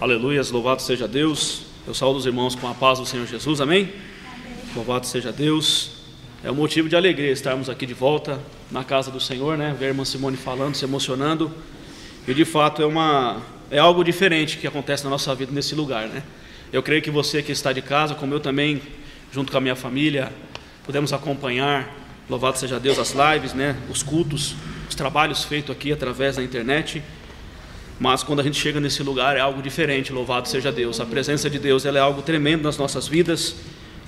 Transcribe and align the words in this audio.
Aleluias, 0.00 0.50
louvado 0.50 0.82
seja 0.82 1.06
Deus. 1.06 1.62
Eu 1.86 1.94
saúdo 1.94 2.18
os 2.18 2.26
irmãos 2.26 2.56
com 2.56 2.68
a 2.68 2.74
paz 2.74 2.98
do 2.98 3.06
Senhor 3.06 3.28
Jesus, 3.28 3.60
amém? 3.60 3.92
Louvado 4.74 5.06
seja 5.06 5.30
Deus. 5.30 5.92
É 6.42 6.50
um 6.50 6.54
motivo 6.54 6.88
de 6.88 6.96
alegria 6.96 7.30
estarmos 7.30 7.70
aqui 7.70 7.86
de 7.86 7.94
volta 7.94 8.40
na 8.72 8.82
casa 8.82 9.12
do 9.12 9.20
Senhor, 9.20 9.56
né? 9.56 9.74
Ver 9.78 9.86
a 9.86 9.88
irmã 9.90 10.04
Simone 10.04 10.36
falando, 10.36 10.74
se 10.74 10.84
emocionando. 10.84 11.48
E 12.26 12.34
de 12.34 12.44
fato 12.44 12.82
é, 12.82 12.86
uma, 12.86 13.40
é 13.70 13.78
algo 13.78 14.02
diferente 14.02 14.58
que 14.58 14.66
acontece 14.66 15.04
na 15.04 15.10
nossa 15.10 15.32
vida 15.32 15.52
nesse 15.52 15.76
lugar, 15.76 16.08
né? 16.08 16.24
Eu 16.72 16.82
creio 16.82 17.00
que 17.00 17.10
você 17.10 17.40
que 17.40 17.52
está 17.52 17.72
de 17.72 17.80
casa, 17.80 18.16
como 18.16 18.34
eu 18.34 18.40
também, 18.40 18.82
junto 19.32 19.52
com 19.52 19.58
a 19.58 19.60
minha 19.60 19.76
família, 19.76 20.32
podemos 20.84 21.12
acompanhar, 21.12 21.88
louvado 22.28 22.58
seja 22.58 22.80
Deus, 22.80 22.98
as 22.98 23.14
lives, 23.14 23.54
né? 23.54 23.76
Os 23.88 24.02
cultos, 24.02 24.56
os 24.88 24.96
trabalhos 24.96 25.44
feitos 25.44 25.70
aqui 25.70 25.92
através 25.92 26.34
da 26.34 26.42
internet. 26.42 27.00
Mas 27.98 28.22
quando 28.22 28.40
a 28.40 28.42
gente 28.42 28.58
chega 28.58 28.80
nesse 28.80 29.02
lugar 29.02 29.36
é 29.36 29.40
algo 29.40 29.62
diferente, 29.62 30.12
louvado 30.12 30.48
seja 30.48 30.72
Deus. 30.72 31.00
A 31.00 31.06
presença 31.06 31.48
de 31.48 31.58
Deus 31.58 31.84
é 31.84 31.98
algo 31.98 32.22
tremendo 32.22 32.62
nas 32.62 32.76
nossas 32.76 33.06
vidas. 33.06 33.56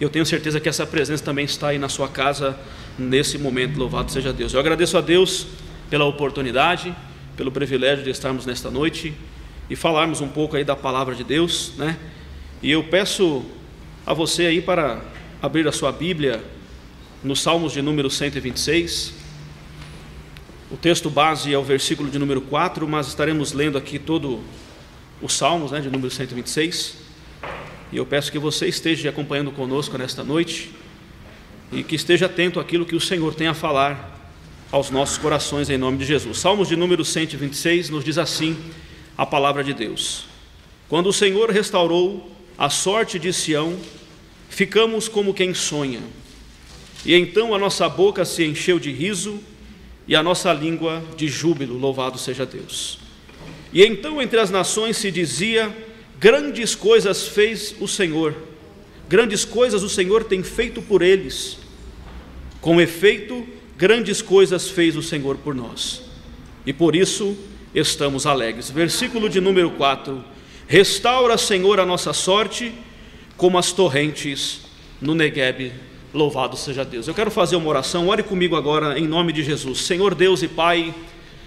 Eu 0.00 0.10
tenho 0.10 0.26
certeza 0.26 0.60
que 0.60 0.68
essa 0.68 0.86
presença 0.86 1.24
também 1.24 1.44
está 1.44 1.68
aí 1.68 1.78
na 1.78 1.88
sua 1.88 2.08
casa 2.08 2.58
nesse 2.98 3.38
momento, 3.38 3.78
louvado 3.78 4.10
seja 4.10 4.32
Deus. 4.32 4.52
Eu 4.52 4.60
agradeço 4.60 4.98
a 4.98 5.00
Deus 5.00 5.46
pela 5.88 6.04
oportunidade, 6.04 6.94
pelo 7.36 7.52
privilégio 7.52 8.04
de 8.04 8.10
estarmos 8.10 8.44
nesta 8.44 8.70
noite 8.70 9.14
e 9.70 9.76
falarmos 9.76 10.20
um 10.20 10.28
pouco 10.28 10.56
aí 10.56 10.64
da 10.64 10.76
palavra 10.76 11.14
de 11.14 11.24
Deus, 11.24 11.72
né? 11.78 11.96
E 12.62 12.70
eu 12.70 12.84
peço 12.84 13.44
a 14.04 14.12
você 14.12 14.46
aí 14.46 14.60
para 14.60 15.00
abrir 15.40 15.66
a 15.68 15.72
sua 15.72 15.92
Bíblia 15.92 16.42
no 17.22 17.36
Salmos 17.36 17.72
de 17.72 17.82
número 17.82 18.10
126. 18.10 19.25
O 20.68 20.76
texto 20.76 21.08
base 21.08 21.54
é 21.54 21.56
o 21.56 21.62
versículo 21.62 22.10
de 22.10 22.18
número 22.18 22.40
4, 22.40 22.88
mas 22.88 23.06
estaremos 23.06 23.52
lendo 23.52 23.78
aqui 23.78 24.00
todo 24.00 24.40
os 25.22 25.32
Salmos, 25.32 25.70
né, 25.70 25.80
de 25.80 25.88
número 25.88 26.10
126. 26.10 26.96
E 27.92 27.96
eu 27.96 28.04
peço 28.04 28.32
que 28.32 28.38
você 28.38 28.66
esteja 28.66 29.10
acompanhando 29.10 29.52
conosco 29.52 29.96
nesta 29.96 30.24
noite 30.24 30.72
e 31.70 31.84
que 31.84 31.94
esteja 31.94 32.26
atento 32.26 32.58
àquilo 32.58 32.84
que 32.84 32.96
o 32.96 33.00
Senhor 33.00 33.32
tem 33.32 33.46
a 33.46 33.54
falar 33.54 34.34
aos 34.72 34.90
nossos 34.90 35.18
corações 35.18 35.70
em 35.70 35.78
nome 35.78 35.98
de 35.98 36.04
Jesus. 36.04 36.38
Salmos 36.38 36.66
de 36.66 36.74
número 36.74 37.04
126 37.04 37.88
nos 37.88 38.04
diz 38.04 38.18
assim 38.18 38.56
a 39.16 39.24
palavra 39.24 39.62
de 39.62 39.72
Deus: 39.72 40.24
Quando 40.88 41.10
o 41.10 41.12
Senhor 41.12 41.48
restaurou 41.48 42.28
a 42.58 42.68
sorte 42.68 43.20
de 43.20 43.32
Sião, 43.32 43.78
ficamos 44.48 45.06
como 45.06 45.32
quem 45.32 45.54
sonha. 45.54 46.00
E 47.04 47.14
então 47.14 47.54
a 47.54 47.58
nossa 47.58 47.88
boca 47.88 48.24
se 48.24 48.44
encheu 48.44 48.80
de 48.80 48.90
riso 48.90 49.40
e 50.06 50.14
a 50.14 50.22
nossa 50.22 50.52
língua 50.52 51.02
de 51.16 51.28
júbilo, 51.28 51.76
louvado 51.76 52.18
seja 52.18 52.46
Deus. 52.46 52.98
E 53.72 53.82
então 53.82 54.22
entre 54.22 54.38
as 54.38 54.50
nações 54.50 54.96
se 54.96 55.10
dizia: 55.10 55.74
grandes 56.18 56.74
coisas 56.74 57.26
fez 57.26 57.74
o 57.80 57.88
Senhor, 57.88 58.34
grandes 59.08 59.44
coisas 59.44 59.82
o 59.82 59.88
Senhor 59.88 60.24
tem 60.24 60.42
feito 60.42 60.80
por 60.80 61.02
eles. 61.02 61.58
Com 62.60 62.80
efeito, 62.80 63.46
grandes 63.76 64.22
coisas 64.22 64.68
fez 64.68 64.96
o 64.96 65.02
Senhor 65.02 65.36
por 65.36 65.54
nós, 65.54 66.02
e 66.64 66.72
por 66.72 66.96
isso 66.96 67.36
estamos 67.74 68.26
alegres. 68.26 68.70
Versículo 68.70 69.28
de 69.28 69.40
número 69.40 69.70
4: 69.72 70.24
Restaura, 70.66 71.36
Senhor, 71.36 71.78
a 71.80 71.86
nossa 71.86 72.12
sorte, 72.12 72.72
como 73.36 73.58
as 73.58 73.72
torrentes 73.72 74.62
no 75.00 75.14
Neguebe 75.14 75.72
Louvado 76.14 76.56
seja 76.56 76.84
Deus. 76.84 77.08
Eu 77.08 77.14
quero 77.14 77.30
fazer 77.30 77.56
uma 77.56 77.68
oração, 77.68 78.08
ore 78.08 78.22
comigo 78.22 78.56
agora 78.56 78.98
em 78.98 79.06
nome 79.06 79.32
de 79.32 79.42
Jesus. 79.42 79.80
Senhor 79.80 80.14
Deus 80.14 80.42
e 80.42 80.48
Pai, 80.48 80.94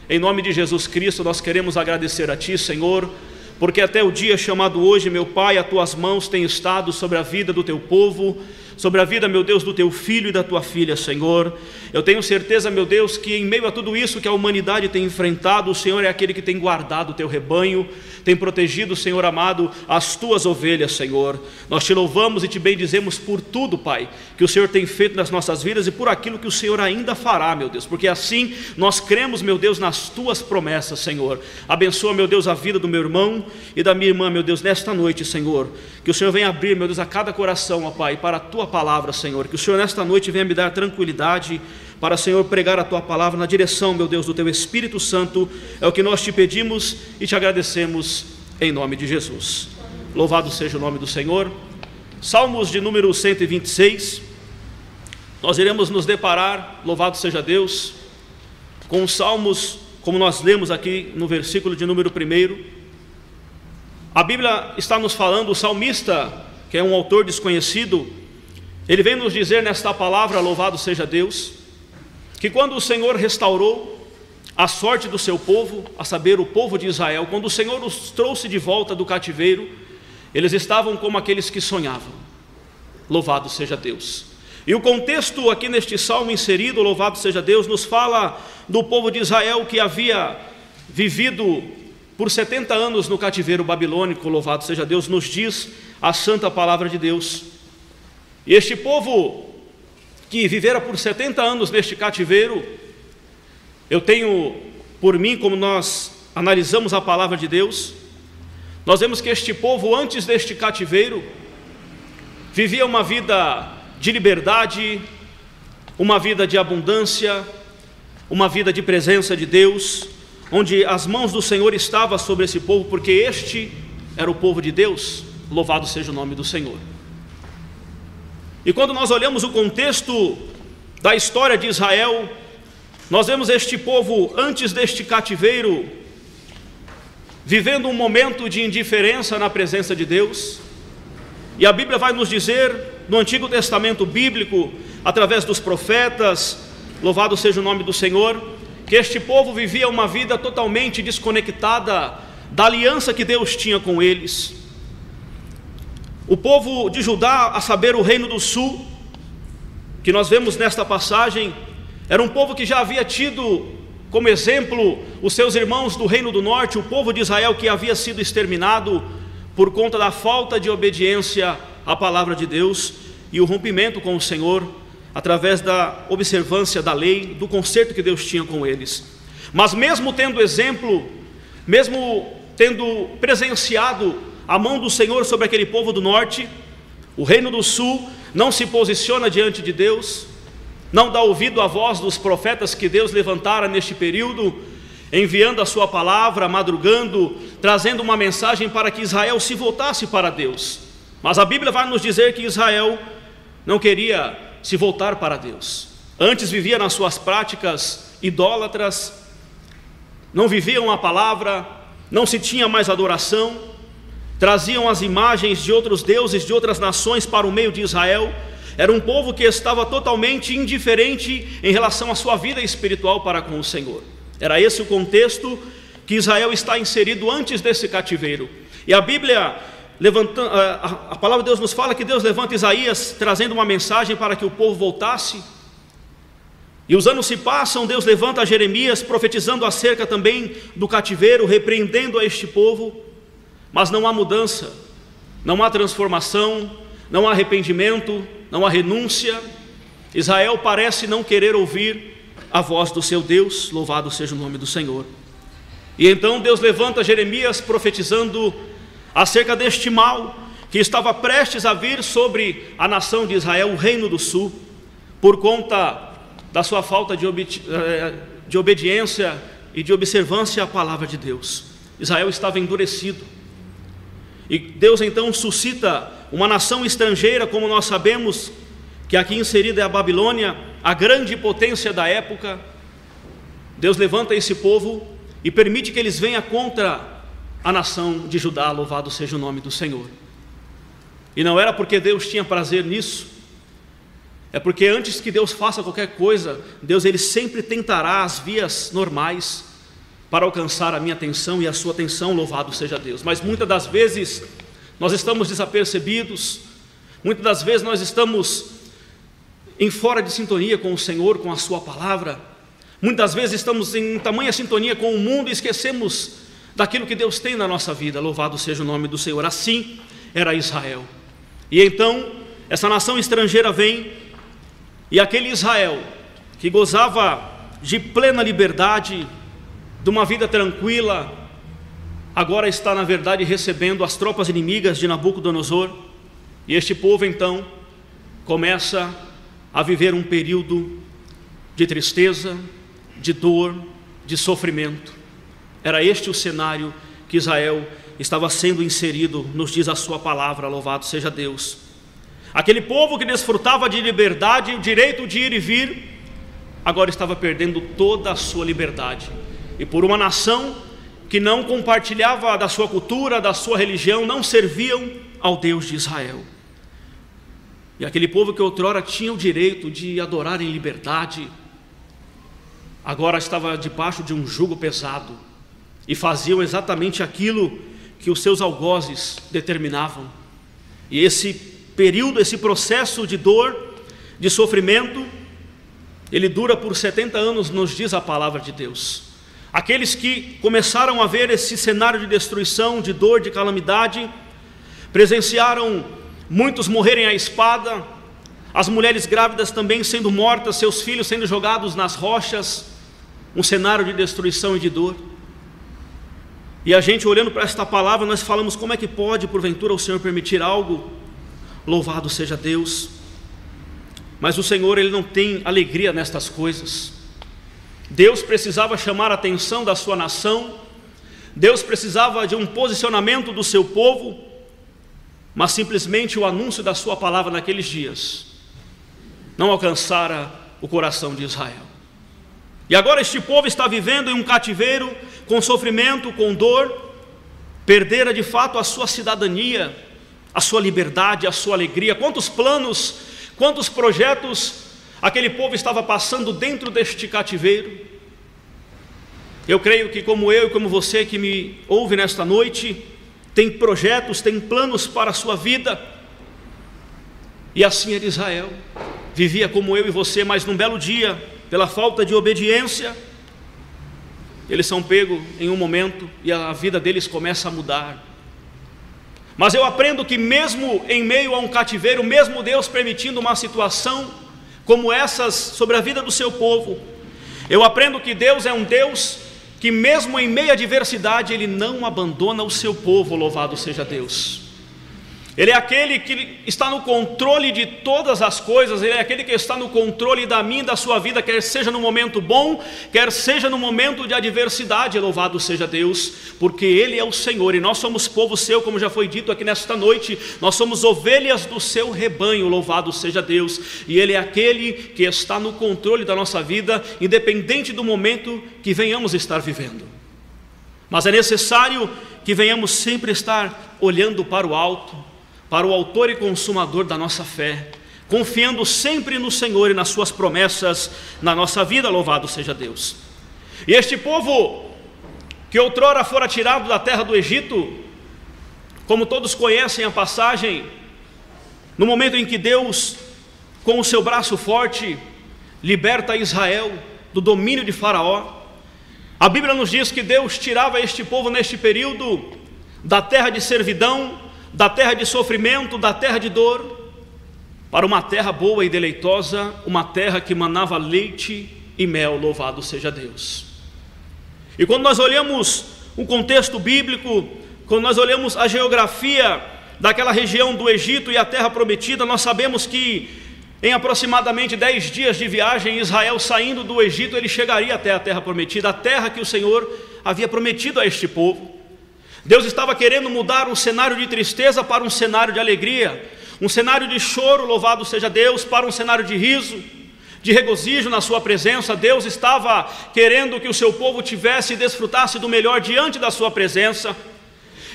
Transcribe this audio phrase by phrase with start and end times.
[0.09, 3.09] em nome de Jesus Cristo, nós queremos agradecer a Ti, Senhor,
[3.57, 7.21] porque até o dia chamado hoje, meu Pai, as Tuas mãos têm estado sobre a
[7.21, 8.37] vida do Teu povo,
[8.79, 11.53] sobre a vida, meu Deus, do Teu filho e da Tua filha, Senhor.
[11.91, 15.03] Eu tenho certeza, meu Deus, que em meio a tudo isso que a humanidade tem
[15.03, 17.89] enfrentado, o Senhor é aquele que tem guardado o Teu rebanho,
[18.23, 21.37] tem protegido, Senhor amado, as tuas ovelhas, Senhor.
[21.69, 24.07] Nós te louvamos e te bendizemos por tudo, Pai,
[24.37, 27.15] que o Senhor tem feito nas nossas vidas e por aquilo que o Senhor ainda
[27.15, 31.41] fará, meu Deus, porque assim nós cremos, meu Deus, nas tuas promessas, Senhor.
[31.67, 34.93] Abençoa, meu Deus, a vida do meu irmão e da minha irmã, meu Deus, nesta
[34.93, 35.67] noite, Senhor.
[36.01, 38.68] Que o Senhor venha abrir, meu Deus, a cada coração, ó Pai, para a tua
[38.69, 39.47] palavra, Senhor.
[39.47, 41.59] Que o Senhor nesta noite venha me dar tranquilidade
[41.99, 45.49] para, Senhor, pregar a tua palavra na direção, meu Deus, do teu Espírito Santo.
[45.81, 48.25] É o que nós te pedimos e te agradecemos
[48.61, 49.69] em nome de Jesus.
[50.15, 51.51] Louvado seja o nome do Senhor.
[52.21, 54.21] Salmos de número 126.
[55.41, 57.93] Nós iremos nos deparar, louvado seja Deus,
[58.87, 62.79] com os salmos, como nós lemos aqui no versículo de número 1.
[64.13, 68.07] A Bíblia está nos falando, o salmista, que é um autor desconhecido,
[68.89, 71.53] ele vem nos dizer nesta palavra, louvado seja Deus,
[72.39, 73.99] que quando o Senhor restaurou
[74.57, 78.09] a sorte do seu povo, a saber, o povo de Israel, quando o Senhor os
[78.09, 79.69] trouxe de volta do cativeiro,
[80.33, 82.11] eles estavam como aqueles que sonhavam.
[83.07, 84.25] Louvado seja Deus.
[84.65, 89.19] E o contexto aqui neste salmo inserido, louvado seja Deus, nos fala do povo de
[89.19, 90.35] Israel que havia
[90.89, 91.63] vivido
[92.17, 95.69] por 70 anos no cativeiro babilônico, louvado seja Deus, nos diz
[96.01, 97.58] a santa palavra de Deus.
[98.49, 99.45] Este povo
[100.27, 102.65] que vivera por 70 anos neste cativeiro,
[103.91, 104.55] eu tenho
[104.99, 107.93] por mim, como nós analisamos a palavra de Deus,
[108.87, 111.23] nós vemos que este povo, antes deste cativeiro,
[112.51, 113.71] vivia uma vida
[114.01, 114.99] de liberdade,
[115.95, 117.45] uma vida de abundância,
[118.31, 120.07] uma vida de presença de Deus,
[120.51, 123.71] onde as mãos do Senhor estavam sobre esse povo, porque este
[124.17, 126.79] era o povo de Deus, louvado seja o nome do Senhor.
[128.65, 130.37] E quando nós olhamos o contexto
[131.01, 132.29] da história de Israel,
[133.09, 135.89] nós vemos este povo antes deste cativeiro
[137.45, 140.59] vivendo um momento de indiferença na presença de Deus.
[141.57, 142.75] E a Bíblia vai nos dizer,
[143.07, 144.71] no Antigo Testamento bíblico,
[145.03, 146.59] através dos profetas,
[147.01, 148.39] louvado seja o nome do Senhor,
[148.85, 152.19] que este povo vivia uma vida totalmente desconectada
[152.51, 154.58] da aliança que Deus tinha com eles.
[156.29, 158.85] O povo de Judá, a saber, o reino do sul,
[160.03, 161.51] que nós vemos nesta passagem,
[162.07, 163.65] era um povo que já havia tido
[164.11, 167.95] como exemplo os seus irmãos do reino do norte, o povo de Israel que havia
[167.95, 169.03] sido exterminado
[169.55, 172.93] por conta da falta de obediência à palavra de Deus
[173.31, 174.63] e o rompimento com o Senhor
[175.15, 179.17] através da observância da lei, do conserto que Deus tinha com eles.
[179.51, 181.07] Mas mesmo tendo exemplo,
[181.65, 186.49] mesmo tendo presenciado a mão do Senhor sobre aquele povo do norte.
[187.15, 190.25] O reino do sul não se posiciona diante de Deus,
[190.91, 194.57] não dá ouvido à voz dos profetas que Deus levantara neste período,
[195.13, 200.79] enviando a sua palavra, madrugando, trazendo uma mensagem para que Israel se voltasse para Deus.
[201.21, 202.97] Mas a Bíblia vai nos dizer que Israel
[203.67, 205.89] não queria se voltar para Deus.
[206.19, 209.13] Antes vivia nas suas práticas idólatras,
[210.33, 211.67] não viviam a palavra,
[212.09, 213.68] não se tinha mais adoração,
[214.39, 218.33] traziam as imagens de outros deuses de outras nações para o meio de Israel.
[218.77, 223.59] Era um povo que estava totalmente indiferente em relação à sua vida espiritual para com
[223.59, 224.01] o Senhor.
[224.39, 225.59] Era esse o contexto
[226.07, 228.49] que Israel está inserido antes desse cativeiro.
[228.87, 229.57] E a Bíblia
[229.99, 234.35] levantando, a, palavra de Deus nos fala que Deus levanta Isaías trazendo uma mensagem para
[234.35, 235.43] que o povo voltasse.
[236.87, 242.25] E os anos se passam, Deus levanta Jeremias profetizando acerca também do cativeiro, repreendendo a
[242.25, 243.08] este povo,
[243.71, 244.73] mas não há mudança,
[245.43, 246.71] não há transformação,
[247.09, 249.39] não há arrependimento, não há renúncia.
[250.13, 252.17] Israel parece não querer ouvir
[252.51, 255.05] a voz do seu Deus, louvado seja o nome do Senhor.
[255.97, 258.53] E então Deus levanta Jeremias profetizando
[259.13, 260.37] acerca deste mal
[260.71, 264.51] que estava prestes a vir sobre a nação de Israel, o reino do sul,
[265.19, 266.13] por conta
[266.51, 268.13] da sua falta de, obedi eh,
[268.47, 269.37] de obediência
[269.73, 271.65] e de observância à palavra de Deus.
[271.99, 273.23] Israel estava endurecido.
[274.49, 278.51] E Deus então suscita uma nação estrangeira, como nós sabemos,
[279.07, 282.59] que aqui inserida é a Babilônia, a grande potência da época.
[283.77, 285.07] Deus levanta esse povo
[285.43, 287.21] e permite que eles venham contra
[287.63, 290.09] a nação de Judá, louvado seja o nome do Senhor.
[291.35, 293.27] E não era porque Deus tinha prazer nisso,
[294.51, 299.68] é porque antes que Deus faça qualquer coisa, Deus ele sempre tentará as vias normais
[300.29, 303.23] para alcançar a minha atenção e a sua atenção, louvado seja Deus.
[303.23, 304.43] Mas muitas das vezes
[304.99, 306.61] nós estamos desapercebidos,
[307.23, 308.65] muitas das vezes nós estamos
[309.79, 312.39] em fora de sintonia com o Senhor, com a sua palavra.
[313.01, 316.39] Muitas vezes estamos em tamanha sintonia com o mundo e esquecemos
[316.75, 318.19] daquilo que Deus tem na nossa vida.
[318.19, 319.43] Louvado seja o nome do Senhor.
[319.45, 319.99] Assim
[320.33, 321.03] era Israel.
[321.71, 322.31] E então,
[322.69, 324.11] essa nação estrangeira vem,
[325.09, 326.01] e aquele Israel
[326.59, 327.41] que gozava
[327.81, 329.25] de plena liberdade,
[330.03, 331.31] de uma vida tranquila,
[332.35, 335.89] agora está, na verdade, recebendo as tropas inimigas de Nabucodonosor,
[336.67, 337.65] e este povo então
[338.45, 339.13] começa
[339.73, 340.99] a viver um período
[341.75, 342.57] de tristeza,
[343.17, 343.75] de dor,
[344.25, 345.13] de sofrimento.
[345.83, 346.93] Era este o cenário
[347.27, 347.87] que Israel
[348.19, 351.77] estava sendo inserido, nos diz a sua palavra, louvado seja Deus.
[352.53, 356.19] Aquele povo que desfrutava de liberdade, o direito de ir e vir,
[356.83, 359.29] agora estava perdendo toda a sua liberdade.
[359.79, 360.75] E por uma nação
[361.29, 365.09] que não compartilhava da sua cultura, da sua religião, não serviam
[365.39, 366.43] ao Deus de Israel.
[367.99, 371.47] E aquele povo que outrora tinha o direito de adorar em liberdade,
[373.05, 375.33] agora estava debaixo de um jugo pesado
[376.07, 377.79] e faziam exatamente aquilo
[378.19, 380.29] que os seus algozes determinavam.
[381.11, 381.53] E esse
[381.95, 383.95] período, esse processo de dor,
[384.39, 385.25] de sofrimento,
[386.31, 389.28] ele dura por 70 anos, nos diz a palavra de Deus.
[389.71, 394.29] Aqueles que começaram a ver esse cenário de destruição, de dor, de calamidade,
[395.13, 396.05] presenciaram
[396.49, 398.03] muitos morrerem à espada,
[398.73, 402.85] as mulheres grávidas também sendo mortas, seus filhos sendo jogados nas rochas,
[403.55, 405.15] um cenário de destruição e de dor.
[406.85, 409.99] E a gente olhando para esta palavra, nós falamos como é que pode, porventura, o
[409.99, 411.11] Senhor permitir algo?
[411.85, 413.09] Louvado seja Deus.
[414.39, 417.18] Mas o Senhor, ele não tem alegria nestas coisas.
[418.09, 420.79] Deus precisava chamar a atenção da sua nação,
[421.55, 424.43] Deus precisava de um posicionamento do seu povo,
[425.53, 428.45] mas simplesmente o anúncio da sua palavra naqueles dias
[429.57, 430.49] não alcançara
[430.81, 431.89] o coração de Israel.
[432.89, 435.13] E agora este povo está vivendo em um cativeiro
[435.45, 437.11] com sofrimento, com dor,
[437.85, 439.95] perdera de fato a sua cidadania,
[440.53, 442.15] a sua liberdade, a sua alegria.
[442.15, 443.15] Quantos planos,
[443.57, 444.88] quantos projetos
[445.21, 448.07] aquele povo estava passando dentro deste cativeiro.
[449.67, 453.05] Eu creio que, como eu e como você que me ouve nesta noite,
[453.53, 455.99] tem projetos, tem planos para a sua vida.
[457.75, 458.69] E assim era Israel,
[459.35, 463.15] vivia como eu e você, mas num belo dia, pela falta de obediência,
[464.69, 468.23] eles são pegos em um momento e a vida deles começa a mudar.
[469.57, 474.31] Mas eu aprendo que, mesmo em meio a um cativeiro, mesmo Deus permitindo uma situação
[474.89, 476.97] como essas sobre a vida do seu povo,
[477.69, 479.37] eu aprendo que Deus é um Deus
[479.79, 484.61] que, mesmo em meio à adversidade, Ele não abandona o seu povo, louvado seja Deus.
[485.59, 489.51] Ele é aquele que está no controle de todas as coisas, Ele é aquele que
[489.51, 493.29] está no controle da minha e da sua vida, quer seja no momento bom, quer
[493.29, 497.97] seja no momento de adversidade, louvado seja Deus, porque Ele é o Senhor e nós
[497.97, 502.09] somos povo seu, como já foi dito aqui nesta noite, nós somos ovelhas do seu
[502.09, 507.03] rebanho, louvado seja Deus, e Ele é aquele que está no controle da nossa vida,
[507.19, 510.07] independente do momento que venhamos estar vivendo.
[511.09, 512.09] Mas é necessário
[512.45, 515.27] que venhamos sempre estar olhando para o alto,
[515.69, 517.91] para o Autor e Consumador da nossa fé,
[518.27, 521.11] confiando sempre no Senhor e nas Suas promessas
[521.41, 523.17] na nossa vida, louvado seja Deus.
[523.87, 524.89] E este povo,
[525.69, 527.93] que outrora fora tirado da terra do Egito,
[529.05, 530.85] como todos conhecem a passagem,
[531.97, 533.17] no momento em que Deus,
[533.83, 535.17] com o seu braço forte,
[535.83, 536.91] liberta Israel
[537.33, 538.59] do domínio de Faraó,
[539.39, 542.57] a Bíblia nos diz que Deus tirava este povo neste período
[543.03, 544.48] da terra de servidão
[544.79, 547.11] da terra de sofrimento, da terra de dor,
[547.91, 553.11] para uma terra boa e deleitosa, uma terra que manava leite e mel, louvado seja
[553.11, 553.65] Deus.
[554.77, 555.83] E quando nós olhamos
[556.15, 557.45] o contexto bíblico,
[557.87, 559.61] quando nós olhamos a geografia
[559.99, 563.27] daquela região do Egito e a terra prometida, nós sabemos que
[563.83, 568.39] em aproximadamente dez dias de viagem, Israel saindo do Egito, ele chegaria até a terra
[568.39, 569.85] prometida, a terra que o Senhor
[570.23, 571.78] havia prometido a este povo.
[572.49, 576.27] Deus estava querendo mudar um cenário de tristeza para um cenário de alegria,
[576.59, 579.79] um cenário de choro, louvado seja Deus, para um cenário de riso,
[580.41, 581.95] de regozijo na Sua presença.
[581.95, 586.49] Deus estava querendo que o seu povo tivesse e desfrutasse do melhor diante da Sua
[586.49, 587.15] presença.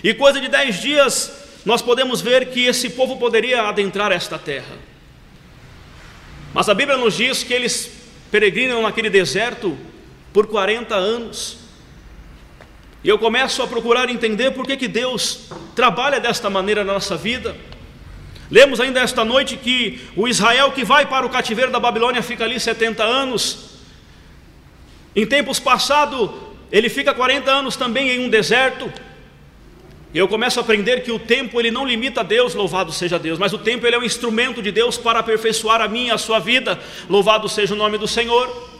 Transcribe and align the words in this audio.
E 0.04 0.14
coisa 0.14 0.40
de 0.40 0.46
dez 0.46 0.80
dias, 0.80 1.32
nós 1.66 1.82
podemos 1.82 2.20
ver 2.20 2.50
que 2.50 2.64
esse 2.64 2.90
povo 2.90 3.16
poderia 3.16 3.62
adentrar 3.62 4.12
esta 4.12 4.38
terra. 4.38 4.78
Mas 6.52 6.68
a 6.68 6.74
Bíblia 6.74 6.96
nos 6.96 7.16
diz 7.16 7.42
que 7.42 7.52
eles 7.52 7.90
peregrinam 8.30 8.82
naquele 8.82 9.10
deserto 9.10 9.76
por 10.32 10.46
40 10.46 10.94
anos. 10.94 11.63
E 13.04 13.08
eu 13.10 13.18
começo 13.18 13.62
a 13.62 13.66
procurar 13.66 14.08
entender 14.08 14.52
por 14.52 14.66
que, 14.66 14.78
que 14.78 14.88
Deus 14.88 15.50
trabalha 15.76 16.18
desta 16.18 16.48
maneira 16.48 16.82
na 16.82 16.94
nossa 16.94 17.18
vida. 17.18 17.54
Lemos 18.50 18.80
ainda 18.80 19.00
esta 19.00 19.22
noite 19.22 19.58
que 19.58 20.00
o 20.16 20.26
Israel 20.26 20.72
que 20.72 20.82
vai 20.82 21.04
para 21.04 21.26
o 21.26 21.28
cativeiro 21.28 21.70
da 21.70 21.78
Babilônia 21.78 22.22
fica 22.22 22.44
ali 22.44 22.58
70 22.58 23.04
anos. 23.04 23.78
Em 25.14 25.26
tempos 25.26 25.60
passados, 25.60 26.30
ele 26.72 26.88
fica 26.88 27.12
40 27.12 27.50
anos 27.50 27.76
também 27.76 28.08
em 28.08 28.24
um 28.24 28.30
deserto. 28.30 28.90
E 30.14 30.18
eu 30.18 30.26
começo 30.26 30.58
a 30.58 30.62
aprender 30.62 31.02
que 31.02 31.12
o 31.12 31.18
tempo 31.18 31.60
ele 31.60 31.70
não 31.70 31.84
limita 31.84 32.24
Deus, 32.24 32.54
louvado 32.54 32.90
seja 32.90 33.18
Deus, 33.18 33.38
mas 33.38 33.52
o 33.52 33.58
tempo 33.58 33.86
ele 33.86 33.96
é 33.96 33.98
um 33.98 34.04
instrumento 34.04 34.62
de 34.62 34.72
Deus 34.72 34.96
para 34.96 35.18
aperfeiçoar 35.18 35.82
a 35.82 35.88
minha 35.88 36.08
e 36.08 36.10
a 36.12 36.18
sua 36.18 36.38
vida, 36.38 36.80
louvado 37.08 37.50
seja 37.50 37.74
o 37.74 37.76
nome 37.76 37.98
do 37.98 38.08
Senhor. 38.08 38.70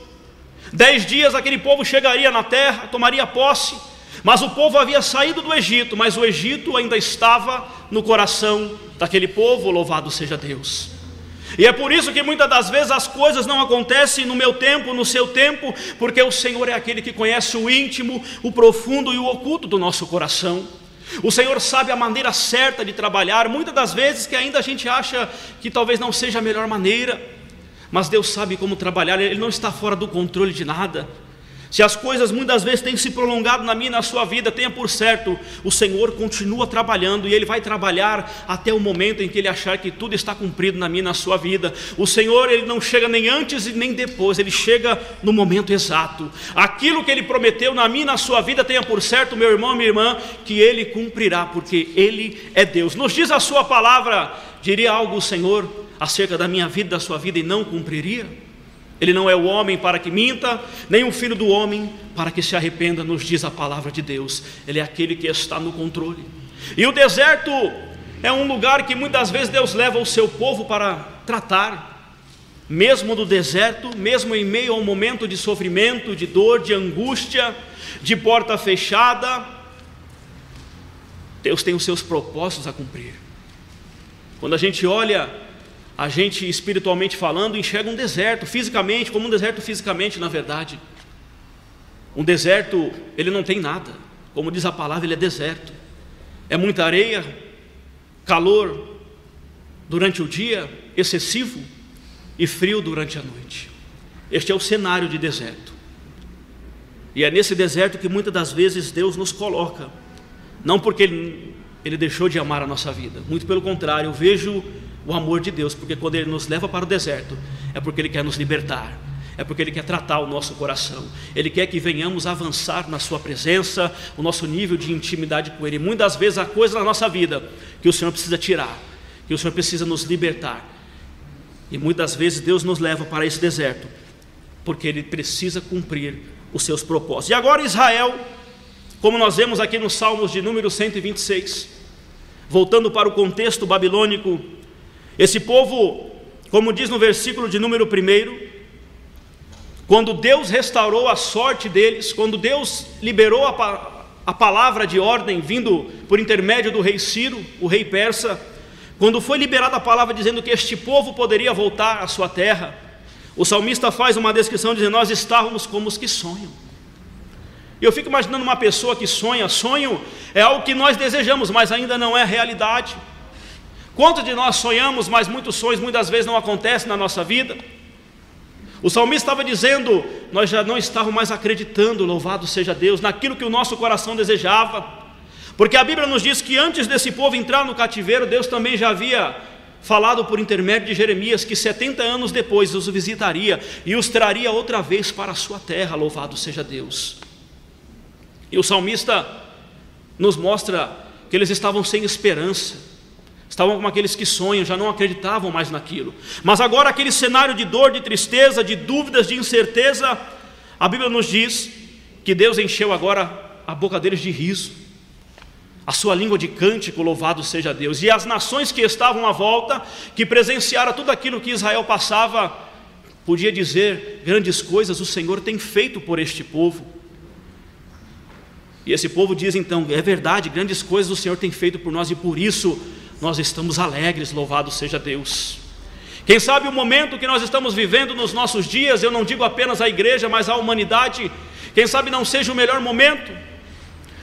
Dez 0.72 1.04
dias 1.04 1.34
aquele 1.34 1.58
povo 1.58 1.84
chegaria 1.84 2.30
na 2.30 2.42
terra, 2.42 2.86
tomaria 2.86 3.26
posse, 3.26 3.74
mas 4.22 4.42
o 4.42 4.50
povo 4.50 4.78
havia 4.78 5.02
saído 5.02 5.42
do 5.42 5.52
Egito, 5.52 5.96
mas 5.96 6.16
o 6.16 6.24
Egito 6.24 6.76
ainda 6.76 6.96
estava 6.96 7.66
no 7.90 8.02
coração 8.02 8.78
daquele 8.98 9.28
povo, 9.28 9.70
louvado 9.70 10.10
seja 10.10 10.36
Deus. 10.36 10.90
E 11.58 11.66
é 11.66 11.72
por 11.72 11.92
isso 11.92 12.12
que 12.12 12.22
muitas 12.22 12.48
das 12.48 12.70
vezes 12.70 12.90
as 12.90 13.06
coisas 13.06 13.46
não 13.46 13.60
acontecem 13.60 14.26
no 14.26 14.34
meu 14.34 14.54
tempo, 14.54 14.92
no 14.92 15.04
seu 15.04 15.28
tempo, 15.28 15.74
porque 15.98 16.22
o 16.22 16.32
Senhor 16.32 16.68
é 16.68 16.72
aquele 16.72 17.00
que 17.00 17.12
conhece 17.12 17.56
o 17.56 17.70
íntimo, 17.70 18.22
o 18.42 18.50
profundo 18.50 19.12
e 19.12 19.18
o 19.18 19.26
oculto 19.26 19.68
do 19.68 19.78
nosso 19.78 20.06
coração. 20.06 20.66
O 21.22 21.30
Senhor 21.30 21.60
sabe 21.60 21.92
a 21.92 21.96
maneira 21.96 22.32
certa 22.32 22.84
de 22.84 22.92
trabalhar, 22.92 23.48
muitas 23.48 23.74
das 23.74 23.94
vezes 23.94 24.26
que 24.26 24.34
ainda 24.34 24.58
a 24.58 24.62
gente 24.62 24.88
acha 24.88 25.28
que 25.60 25.70
talvez 25.70 26.00
não 26.00 26.10
seja 26.10 26.38
a 26.38 26.42
melhor 26.42 26.66
maneira, 26.66 27.20
mas 27.90 28.08
Deus 28.08 28.30
sabe 28.30 28.56
como 28.56 28.74
trabalhar, 28.74 29.20
Ele 29.20 29.38
não 29.38 29.48
está 29.48 29.70
fora 29.70 29.94
do 29.94 30.08
controle 30.08 30.52
de 30.52 30.64
nada. 30.64 31.08
Se 31.74 31.82
as 31.82 31.96
coisas 31.96 32.30
muitas 32.30 32.62
vezes 32.62 32.82
têm 32.82 32.96
se 32.96 33.10
prolongado 33.10 33.64
na 33.64 33.74
minha 33.74 33.88
e 33.88 33.90
na 33.90 34.00
sua 34.00 34.24
vida, 34.24 34.52
tenha 34.52 34.70
por 34.70 34.88
certo, 34.88 35.36
o 35.64 35.72
Senhor 35.72 36.12
continua 36.12 36.68
trabalhando 36.68 37.26
e 37.26 37.34
Ele 37.34 37.44
vai 37.44 37.60
trabalhar 37.60 38.44
até 38.46 38.72
o 38.72 38.78
momento 38.78 39.24
em 39.24 39.28
que 39.28 39.40
Ele 39.40 39.48
achar 39.48 39.76
que 39.78 39.90
tudo 39.90 40.14
está 40.14 40.36
cumprido 40.36 40.78
na 40.78 40.88
minha 40.88 41.00
e 41.00 41.02
na 41.02 41.14
sua 41.14 41.36
vida. 41.36 41.74
O 41.98 42.06
Senhor, 42.06 42.48
Ele 42.48 42.64
não 42.64 42.80
chega 42.80 43.08
nem 43.08 43.28
antes 43.28 43.66
e 43.66 43.72
nem 43.72 43.92
depois, 43.92 44.38
Ele 44.38 44.52
chega 44.52 44.96
no 45.20 45.32
momento 45.32 45.72
exato. 45.72 46.30
Aquilo 46.54 47.02
que 47.02 47.10
Ele 47.10 47.24
prometeu 47.24 47.74
na 47.74 47.88
minha 47.88 48.04
e 48.04 48.06
na 48.06 48.16
sua 48.16 48.40
vida, 48.40 48.62
tenha 48.62 48.84
por 48.84 49.02
certo, 49.02 49.36
meu 49.36 49.50
irmão, 49.50 49.74
minha 49.74 49.88
irmã, 49.88 50.16
que 50.44 50.60
Ele 50.60 50.84
cumprirá, 50.84 51.46
porque 51.46 51.88
Ele 51.96 52.40
é 52.54 52.64
Deus. 52.64 52.94
Nos 52.94 53.12
diz 53.12 53.32
a 53.32 53.40
Sua 53.40 53.64
palavra, 53.64 54.32
diria 54.62 54.92
algo 54.92 55.16
o 55.16 55.20
Senhor 55.20 55.68
acerca 55.98 56.38
da 56.38 56.46
minha 56.46 56.68
vida, 56.68 56.90
da 56.90 57.00
sua 57.00 57.18
vida 57.18 57.40
e 57.40 57.42
não 57.42 57.64
cumpriria? 57.64 58.43
Ele 59.04 59.12
não 59.12 59.28
é 59.28 59.36
o 59.36 59.44
homem 59.44 59.76
para 59.76 59.98
que 59.98 60.10
minta, 60.10 60.58
nem 60.88 61.04
o 61.04 61.12
filho 61.12 61.34
do 61.34 61.46
homem 61.46 61.92
para 62.16 62.30
que 62.30 62.40
se 62.40 62.56
arrependa, 62.56 63.04
nos 63.04 63.22
diz 63.22 63.44
a 63.44 63.50
palavra 63.50 63.92
de 63.92 64.00
Deus. 64.00 64.42
Ele 64.66 64.78
é 64.78 64.82
aquele 64.82 65.14
que 65.14 65.26
está 65.26 65.60
no 65.60 65.72
controle. 65.72 66.24
E 66.74 66.86
o 66.86 66.92
deserto 66.92 67.50
é 68.22 68.32
um 68.32 68.48
lugar 68.48 68.86
que 68.86 68.94
muitas 68.94 69.30
vezes 69.30 69.50
Deus 69.50 69.74
leva 69.74 69.98
o 69.98 70.06
seu 70.06 70.26
povo 70.26 70.64
para 70.64 71.06
tratar, 71.26 72.16
mesmo 72.66 73.14
no 73.14 73.26
deserto, 73.26 73.94
mesmo 73.94 74.34
em 74.34 74.42
meio 74.42 74.72
a 74.72 74.76
um 74.76 74.82
momento 74.82 75.28
de 75.28 75.36
sofrimento, 75.36 76.16
de 76.16 76.26
dor, 76.26 76.62
de 76.62 76.72
angústia, 76.72 77.54
de 78.00 78.16
porta 78.16 78.56
fechada. 78.56 79.44
Deus 81.42 81.62
tem 81.62 81.74
os 81.74 81.84
seus 81.84 82.00
propósitos 82.00 82.66
a 82.66 82.72
cumprir. 82.72 83.12
Quando 84.40 84.54
a 84.54 84.58
gente 84.58 84.86
olha 84.86 85.43
a 85.96 86.08
gente 86.08 86.48
espiritualmente 86.48 87.16
falando 87.16 87.56
enxerga 87.56 87.90
um 87.90 87.94
deserto, 87.94 88.46
fisicamente, 88.46 89.12
como 89.12 89.26
um 89.26 89.30
deserto 89.30 89.60
fisicamente, 89.60 90.18
na 90.18 90.28
verdade. 90.28 90.78
Um 92.16 92.24
deserto, 92.24 92.92
ele 93.16 93.30
não 93.30 93.42
tem 93.42 93.60
nada, 93.60 93.92
como 94.32 94.50
diz 94.50 94.64
a 94.64 94.72
palavra, 94.72 95.06
ele 95.06 95.14
é 95.14 95.16
deserto. 95.16 95.72
É 96.48 96.56
muita 96.56 96.84
areia, 96.84 97.24
calor 98.24 98.98
durante 99.88 100.22
o 100.22 100.28
dia, 100.28 100.68
excessivo, 100.96 101.60
e 102.38 102.46
frio 102.46 102.80
durante 102.80 103.18
a 103.18 103.22
noite. 103.22 103.70
Este 104.30 104.50
é 104.50 104.54
o 104.54 104.60
cenário 104.60 105.08
de 105.08 105.18
deserto. 105.18 105.72
E 107.14 107.22
é 107.22 107.30
nesse 107.30 107.54
deserto 107.54 107.98
que 107.98 108.08
muitas 108.08 108.32
das 108.32 108.52
vezes 108.52 108.90
Deus 108.90 109.16
nos 109.16 109.30
coloca, 109.30 109.88
não 110.64 110.80
porque 110.80 111.04
Ele, 111.04 111.54
ele 111.84 111.96
deixou 111.96 112.28
de 112.28 112.38
amar 112.38 112.62
a 112.62 112.66
nossa 112.66 112.90
vida, 112.90 113.22
muito 113.28 113.46
pelo 113.46 113.62
contrário, 113.62 114.08
eu 114.08 114.12
vejo 114.12 114.64
o 115.06 115.12
amor 115.12 115.40
de 115.40 115.50
Deus, 115.50 115.74
porque 115.74 115.94
quando 115.94 116.14
Ele 116.14 116.30
nos 116.30 116.48
leva 116.48 116.68
para 116.68 116.84
o 116.84 116.88
deserto, 116.88 117.36
é 117.72 117.80
porque 117.80 118.00
Ele 118.00 118.08
quer 118.08 118.24
nos 118.24 118.36
libertar, 118.36 118.98
é 119.36 119.44
porque 119.44 119.62
Ele 119.62 119.70
quer 119.70 119.84
tratar 119.84 120.20
o 120.20 120.26
nosso 120.26 120.54
coração, 120.54 121.06
Ele 121.34 121.50
quer 121.50 121.66
que 121.66 121.78
venhamos 121.78 122.26
avançar 122.26 122.88
na 122.88 122.98
Sua 122.98 123.18
presença, 123.18 123.94
o 124.16 124.22
nosso 124.22 124.46
nível 124.46 124.76
de 124.76 124.92
intimidade 124.92 125.50
com 125.52 125.66
Ele. 125.66 125.78
Muitas 125.78 126.16
vezes 126.16 126.38
há 126.38 126.44
coisas 126.44 126.76
na 126.76 126.84
nossa 126.84 127.08
vida 127.08 127.42
que 127.82 127.88
o 127.88 127.92
Senhor 127.92 128.10
precisa 128.10 128.38
tirar, 128.38 128.78
que 129.26 129.34
o 129.34 129.38
Senhor 129.38 129.52
precisa 129.52 129.84
nos 129.84 130.04
libertar, 130.04 130.70
e 131.70 131.78
muitas 131.78 132.14
vezes 132.14 132.40
Deus 132.40 132.62
nos 132.62 132.78
leva 132.78 133.04
para 133.04 133.26
esse 133.26 133.40
deserto, 133.40 133.86
porque 134.64 134.88
Ele 134.88 135.02
precisa 135.02 135.60
cumprir 135.60 136.22
os 136.52 136.62
seus 136.62 136.82
propósitos. 136.82 137.30
E 137.30 137.34
agora 137.34 137.62
Israel, 137.62 138.18
como 139.00 139.18
nós 139.18 139.36
vemos 139.36 139.60
aqui 139.60 139.78
nos 139.78 139.92
Salmos 139.94 140.30
de 140.30 140.40
número 140.40 140.70
126, 140.70 141.68
voltando 142.48 142.90
para 142.90 143.08
o 143.08 143.12
contexto 143.12 143.66
babilônico 143.66 144.40
esse 145.18 145.38
povo, 145.40 146.10
como 146.50 146.72
diz 146.72 146.90
no 146.90 146.98
versículo 146.98 147.48
de 147.48 147.58
número 147.58 147.84
1, 147.84 148.54
quando 149.86 150.14
Deus 150.14 150.50
restaurou 150.50 151.08
a 151.08 151.16
sorte 151.16 151.68
deles, 151.68 152.12
quando 152.12 152.38
Deus 152.38 152.86
liberou 153.02 153.46
a, 153.46 154.06
a 154.26 154.32
palavra 154.32 154.86
de 154.86 154.98
ordem 154.98 155.40
vindo 155.40 155.90
por 156.08 156.18
intermédio 156.18 156.72
do 156.72 156.80
rei 156.80 156.98
Ciro, 156.98 157.44
o 157.60 157.66
rei 157.66 157.84
persa, 157.84 158.40
quando 158.98 159.20
foi 159.20 159.38
liberada 159.38 159.76
a 159.76 159.80
palavra 159.80 160.14
dizendo 160.14 160.42
que 160.42 160.50
este 160.50 160.76
povo 160.76 161.14
poderia 161.14 161.52
voltar 161.52 162.02
à 162.02 162.06
sua 162.06 162.28
terra, 162.28 162.74
o 163.36 163.44
salmista 163.44 163.90
faz 163.90 164.16
uma 164.16 164.32
descrição 164.32 164.74
dizendo: 164.74 164.92
Nós 164.92 165.10
estávamos 165.10 165.66
como 165.66 165.88
os 165.88 165.98
que 165.98 166.08
sonham. 166.08 166.50
E 167.80 167.84
eu 167.84 167.92
fico 167.92 168.08
imaginando 168.08 168.42
uma 168.42 168.56
pessoa 168.56 168.94
que 168.94 169.06
sonha, 169.06 169.48
sonho 169.48 170.00
é 170.32 170.40
algo 170.40 170.64
que 170.64 170.74
nós 170.74 170.96
desejamos, 170.96 171.50
mas 171.50 171.72
ainda 171.72 171.98
não 171.98 172.16
é 172.16 172.24
realidade. 172.24 172.96
Quantos 173.94 174.24
de 174.24 174.34
nós 174.34 174.56
sonhamos, 174.56 175.08
mas 175.08 175.28
muitos 175.28 175.54
sonhos 175.54 175.80
muitas 175.80 176.10
vezes 176.10 176.26
não 176.26 176.36
acontecem 176.36 176.88
na 176.88 176.96
nossa 176.96 177.22
vida? 177.22 177.56
O 178.82 178.90
salmista 178.90 179.30
estava 179.30 179.44
dizendo: 179.44 180.04
Nós 180.32 180.50
já 180.50 180.62
não 180.62 180.76
estávamos 180.76 181.14
mais 181.14 181.30
acreditando, 181.30 182.04
louvado 182.04 182.46
seja 182.46 182.74
Deus, 182.74 183.00
naquilo 183.00 183.36
que 183.36 183.44
o 183.44 183.50
nosso 183.50 183.76
coração 183.76 184.16
desejava, 184.16 184.86
porque 185.56 185.76
a 185.76 185.84
Bíblia 185.84 186.06
nos 186.06 186.22
diz 186.22 186.42
que 186.42 186.58
antes 186.58 186.86
desse 186.86 187.12
povo 187.12 187.36
entrar 187.36 187.64
no 187.64 187.74
cativeiro, 187.74 188.26
Deus 188.26 188.46
também 188.46 188.76
já 188.76 188.90
havia 188.90 189.36
falado 189.80 190.24
por 190.24 190.40
intermédio 190.40 190.88
de 190.88 190.94
Jeremias 190.94 191.44
que 191.44 191.54
70 191.54 192.02
anos 192.02 192.32
depois 192.32 192.74
os 192.74 192.86
visitaria 192.88 193.60
e 193.84 193.94
os 193.94 194.08
traria 194.08 194.50
outra 194.50 194.80
vez 194.80 195.12
para 195.12 195.32
a 195.32 195.34
sua 195.34 195.58
terra, 195.58 195.94
louvado 195.94 196.36
seja 196.36 196.64
Deus. 196.64 197.18
E 198.50 198.58
o 198.58 198.62
salmista 198.62 199.26
nos 200.18 200.36
mostra 200.36 200.90
que 201.30 201.36
eles 201.36 201.50
estavam 201.50 201.84
sem 201.84 202.02
esperança, 202.02 202.76
Estavam 203.54 203.76
como 203.76 203.86
aqueles 203.86 204.16
que 204.16 204.26
sonham, 204.26 204.64
já 204.64 204.76
não 204.76 204.90
acreditavam 204.90 205.48
mais 205.48 205.70
naquilo. 205.70 206.12
Mas 206.42 206.60
agora, 206.60 206.90
aquele 206.90 207.12
cenário 207.12 207.54
de 207.54 207.64
dor, 207.64 207.92
de 207.92 208.00
tristeza, 208.00 208.64
de 208.64 208.74
dúvidas, 208.74 209.28
de 209.28 209.36
incerteza, 209.36 210.18
a 210.78 210.88
Bíblia 210.88 211.08
nos 211.08 211.26
diz 211.26 211.70
que 212.24 212.34
Deus 212.34 212.58
encheu 212.58 212.92
agora 212.92 213.60
a 213.64 213.72
boca 213.72 214.00
deles 214.00 214.18
de 214.18 214.32
riso, 214.32 214.72
a 215.86 215.92
sua 215.92 216.16
língua 216.16 216.36
de 216.36 216.48
cântico, 216.48 217.00
louvado 217.00 217.44
seja 217.44 217.72
Deus. 217.72 218.02
E 218.02 218.10
as 218.10 218.24
nações 218.24 218.72
que 218.72 218.80
estavam 218.80 219.24
à 219.24 219.30
volta, 219.30 219.80
que 220.16 220.26
presenciaram 220.26 220.92
tudo 220.92 221.12
aquilo 221.12 221.40
que 221.40 221.52
Israel 221.52 221.84
passava, 221.84 222.52
podia 223.24 223.52
dizer 223.52 224.24
grandes 224.26 224.60
coisas 224.62 224.98
o 224.98 225.06
Senhor 225.06 225.40
tem 225.40 225.60
feito 225.60 226.00
por 226.00 226.18
este 226.18 226.42
povo. 226.42 226.84
E 228.84 228.92
esse 228.92 229.08
povo 229.08 229.32
diz 229.32 229.54
então: 229.54 229.86
é 229.88 230.02
verdade, 230.02 230.48
grandes 230.48 230.82
coisas 230.82 231.12
o 231.12 231.14
Senhor 231.14 231.36
tem 231.36 231.52
feito 231.52 231.78
por 231.78 231.92
nós 231.92 232.10
e 232.10 232.16
por 232.16 232.36
isso 232.36 232.76
nós 233.24 233.38
estamos 233.38 233.78
alegres, 233.78 234.32
louvado 234.32 234.70
seja 234.70 234.98
Deus. 234.98 235.56
Quem 236.26 236.38
sabe 236.38 236.68
o 236.68 236.72
momento 236.72 237.18
que 237.18 237.26
nós 237.26 237.42
estamos 237.42 237.72
vivendo 237.72 238.14
nos 238.14 238.34
nossos 238.34 238.66
dias, 238.66 239.02
eu 239.02 239.10
não 239.10 239.24
digo 239.24 239.42
apenas 239.42 239.80
a 239.80 239.88
igreja, 239.88 240.28
mas 240.28 240.46
a 240.48 240.56
humanidade, 240.56 241.32
quem 241.74 241.86
sabe 241.86 242.10
não 242.10 242.22
seja 242.22 242.52
o 242.52 242.54
melhor 242.54 242.80
momento. 242.80 243.32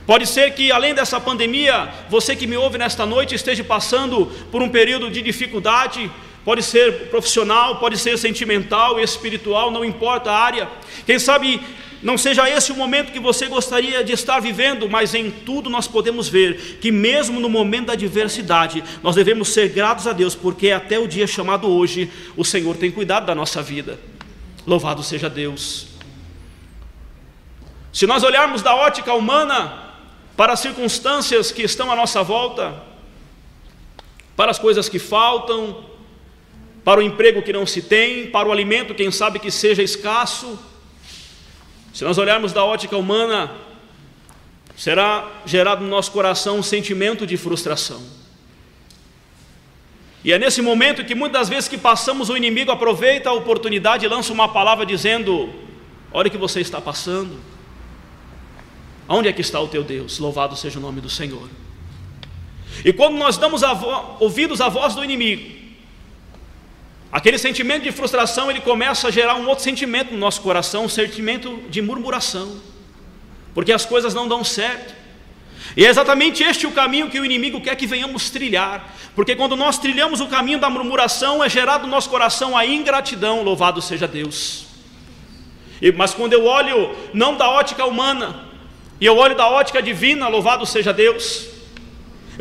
Pode 0.05 0.27
ser 0.27 0.53
que 0.53 0.71
além 0.71 0.93
dessa 0.93 1.19
pandemia, 1.19 1.91
você 2.09 2.35
que 2.35 2.45
me 2.45 2.55
ouve 2.55 2.77
nesta 2.77 3.03
noite 3.03 3.33
esteja 3.33 3.63
passando 3.63 4.27
por 4.51 4.61
um 4.61 4.69
período 4.69 5.09
de 5.09 5.23
dificuldade, 5.23 6.09
pode 6.45 6.61
ser 6.61 7.09
profissional, 7.09 7.77
pode 7.77 7.97
ser 7.97 8.19
sentimental, 8.19 8.99
espiritual, 8.99 9.71
não 9.71 9.83
importa 9.83 10.31
a 10.31 10.39
área. 10.39 10.69
Quem 11.07 11.17
sabe 11.17 11.59
não 12.01 12.17
seja 12.17 12.49
esse 12.49 12.71
o 12.71 12.75
momento 12.75 13.11
que 13.11 13.19
você 13.19 13.47
gostaria 13.47 14.03
de 14.03 14.11
estar 14.11 14.39
vivendo, 14.39 14.89
mas 14.89 15.13
em 15.13 15.29
tudo 15.29 15.69
nós 15.69 15.87
podemos 15.87 16.27
ver 16.27 16.79
que, 16.81 16.91
mesmo 16.91 17.39
no 17.39 17.49
momento 17.49 17.87
da 17.87 17.93
adversidade, 17.93 18.83
nós 19.03 19.15
devemos 19.15 19.49
ser 19.49 19.69
gratos 19.69 20.07
a 20.07 20.13
Deus, 20.13 20.33
porque 20.33 20.71
até 20.71 20.97
o 20.97 21.07
dia 21.07 21.27
chamado 21.27 21.69
hoje, 21.69 22.11
o 22.35 22.43
Senhor 22.43 22.75
tem 22.75 22.89
cuidado 22.89 23.27
da 23.27 23.35
nossa 23.35 23.61
vida. 23.61 23.99
Louvado 24.65 25.03
seja 25.03 25.29
Deus. 25.29 25.87
Se 27.93 28.07
nós 28.07 28.23
olharmos 28.23 28.61
da 28.61 28.75
ótica 28.75 29.13
humana 29.13 29.93
para 30.35 30.53
as 30.53 30.59
circunstâncias 30.59 31.51
que 31.51 31.61
estão 31.61 31.91
à 31.91 31.95
nossa 31.95 32.23
volta, 32.23 32.81
para 34.35 34.49
as 34.49 34.57
coisas 34.57 34.89
que 34.89 34.97
faltam, 34.97 35.85
para 36.83 36.99
o 36.99 37.03
emprego 37.03 37.43
que 37.43 37.53
não 37.53 37.65
se 37.65 37.81
tem, 37.81 38.27
para 38.27 38.49
o 38.49 38.51
alimento, 38.51 38.95
quem 38.95 39.11
sabe 39.11 39.37
que 39.37 39.51
seja 39.51 39.83
escasso, 39.83 40.57
se 41.93 42.03
nós 42.03 42.17
olharmos 42.17 42.53
da 42.53 42.63
ótica 42.63 42.95
humana, 42.97 43.51
será 44.75 45.29
gerado 45.45 45.83
no 45.83 45.89
nosso 45.89 46.11
coração 46.11 46.57
um 46.57 46.63
sentimento 46.63 47.27
de 47.27 47.37
frustração. 47.37 48.01
E 50.23 50.31
é 50.31 50.39
nesse 50.39 50.61
momento 50.61 51.03
que 51.03 51.15
muitas 51.15 51.49
vezes 51.49 51.67
que 51.67 51.77
passamos, 51.77 52.29
o 52.29 52.37
inimigo 52.37 52.71
aproveita 52.71 53.29
a 53.29 53.33
oportunidade 53.33 54.05
e 54.05 54.09
lança 54.09 54.31
uma 54.31 54.47
palavra 54.47 54.85
dizendo: 54.85 55.49
Olha 56.13 56.27
o 56.27 56.31
que 56.31 56.37
você 56.37 56.61
está 56.61 56.79
passando. 56.79 57.39
Onde 59.07 59.27
é 59.27 59.33
que 59.33 59.41
está 59.41 59.59
o 59.59 59.67
teu 59.67 59.83
Deus? 59.83 60.19
Louvado 60.19 60.55
seja 60.55 60.79
o 60.79 60.81
nome 60.81 61.01
do 61.01 61.09
Senhor. 61.09 61.49
E 62.85 62.93
quando 62.93 63.17
nós 63.17 63.37
damos 63.37 63.61
ouvidos 64.19 64.61
à 64.61 64.69
voz 64.69 64.95
do 64.95 65.03
inimigo, 65.03 65.60
Aquele 67.11 67.37
sentimento 67.37 67.83
de 67.83 67.91
frustração, 67.91 68.49
ele 68.49 68.61
começa 68.61 69.09
a 69.09 69.11
gerar 69.11 69.35
um 69.35 69.47
outro 69.47 69.63
sentimento 69.63 70.13
no 70.13 70.17
nosso 70.17 70.41
coração, 70.41 70.85
um 70.85 70.89
sentimento 70.89 71.61
de 71.69 71.81
murmuração, 71.81 72.61
porque 73.53 73.73
as 73.73 73.85
coisas 73.85 74.13
não 74.13 74.29
dão 74.29 74.43
certo. 74.43 74.95
E 75.75 75.85
é 75.85 75.89
exatamente 75.89 76.41
este 76.41 76.65
o 76.65 76.71
caminho 76.71 77.09
que 77.09 77.19
o 77.19 77.25
inimigo 77.25 77.59
quer 77.59 77.75
que 77.75 77.85
venhamos 77.85 78.29
trilhar, 78.29 78.95
porque 79.13 79.35
quando 79.35 79.57
nós 79.57 79.77
trilhamos 79.77 80.21
o 80.21 80.27
caminho 80.27 80.59
da 80.59 80.69
murmuração, 80.69 81.43
é 81.43 81.49
gerado 81.49 81.85
no 81.85 81.91
nosso 81.91 82.09
coração 82.09 82.57
a 82.57 82.65
ingratidão, 82.65 83.43
louvado 83.43 83.81
seja 83.81 84.07
Deus. 84.07 84.65
E, 85.81 85.91
mas 85.91 86.13
quando 86.13 86.31
eu 86.31 86.45
olho 86.45 86.95
não 87.13 87.35
da 87.35 87.49
ótica 87.49 87.85
humana, 87.85 88.45
e 89.01 89.05
eu 89.05 89.17
olho 89.17 89.35
da 89.35 89.49
ótica 89.49 89.81
divina, 89.81 90.29
louvado 90.29 90.65
seja 90.65 90.93
Deus, 90.93 91.47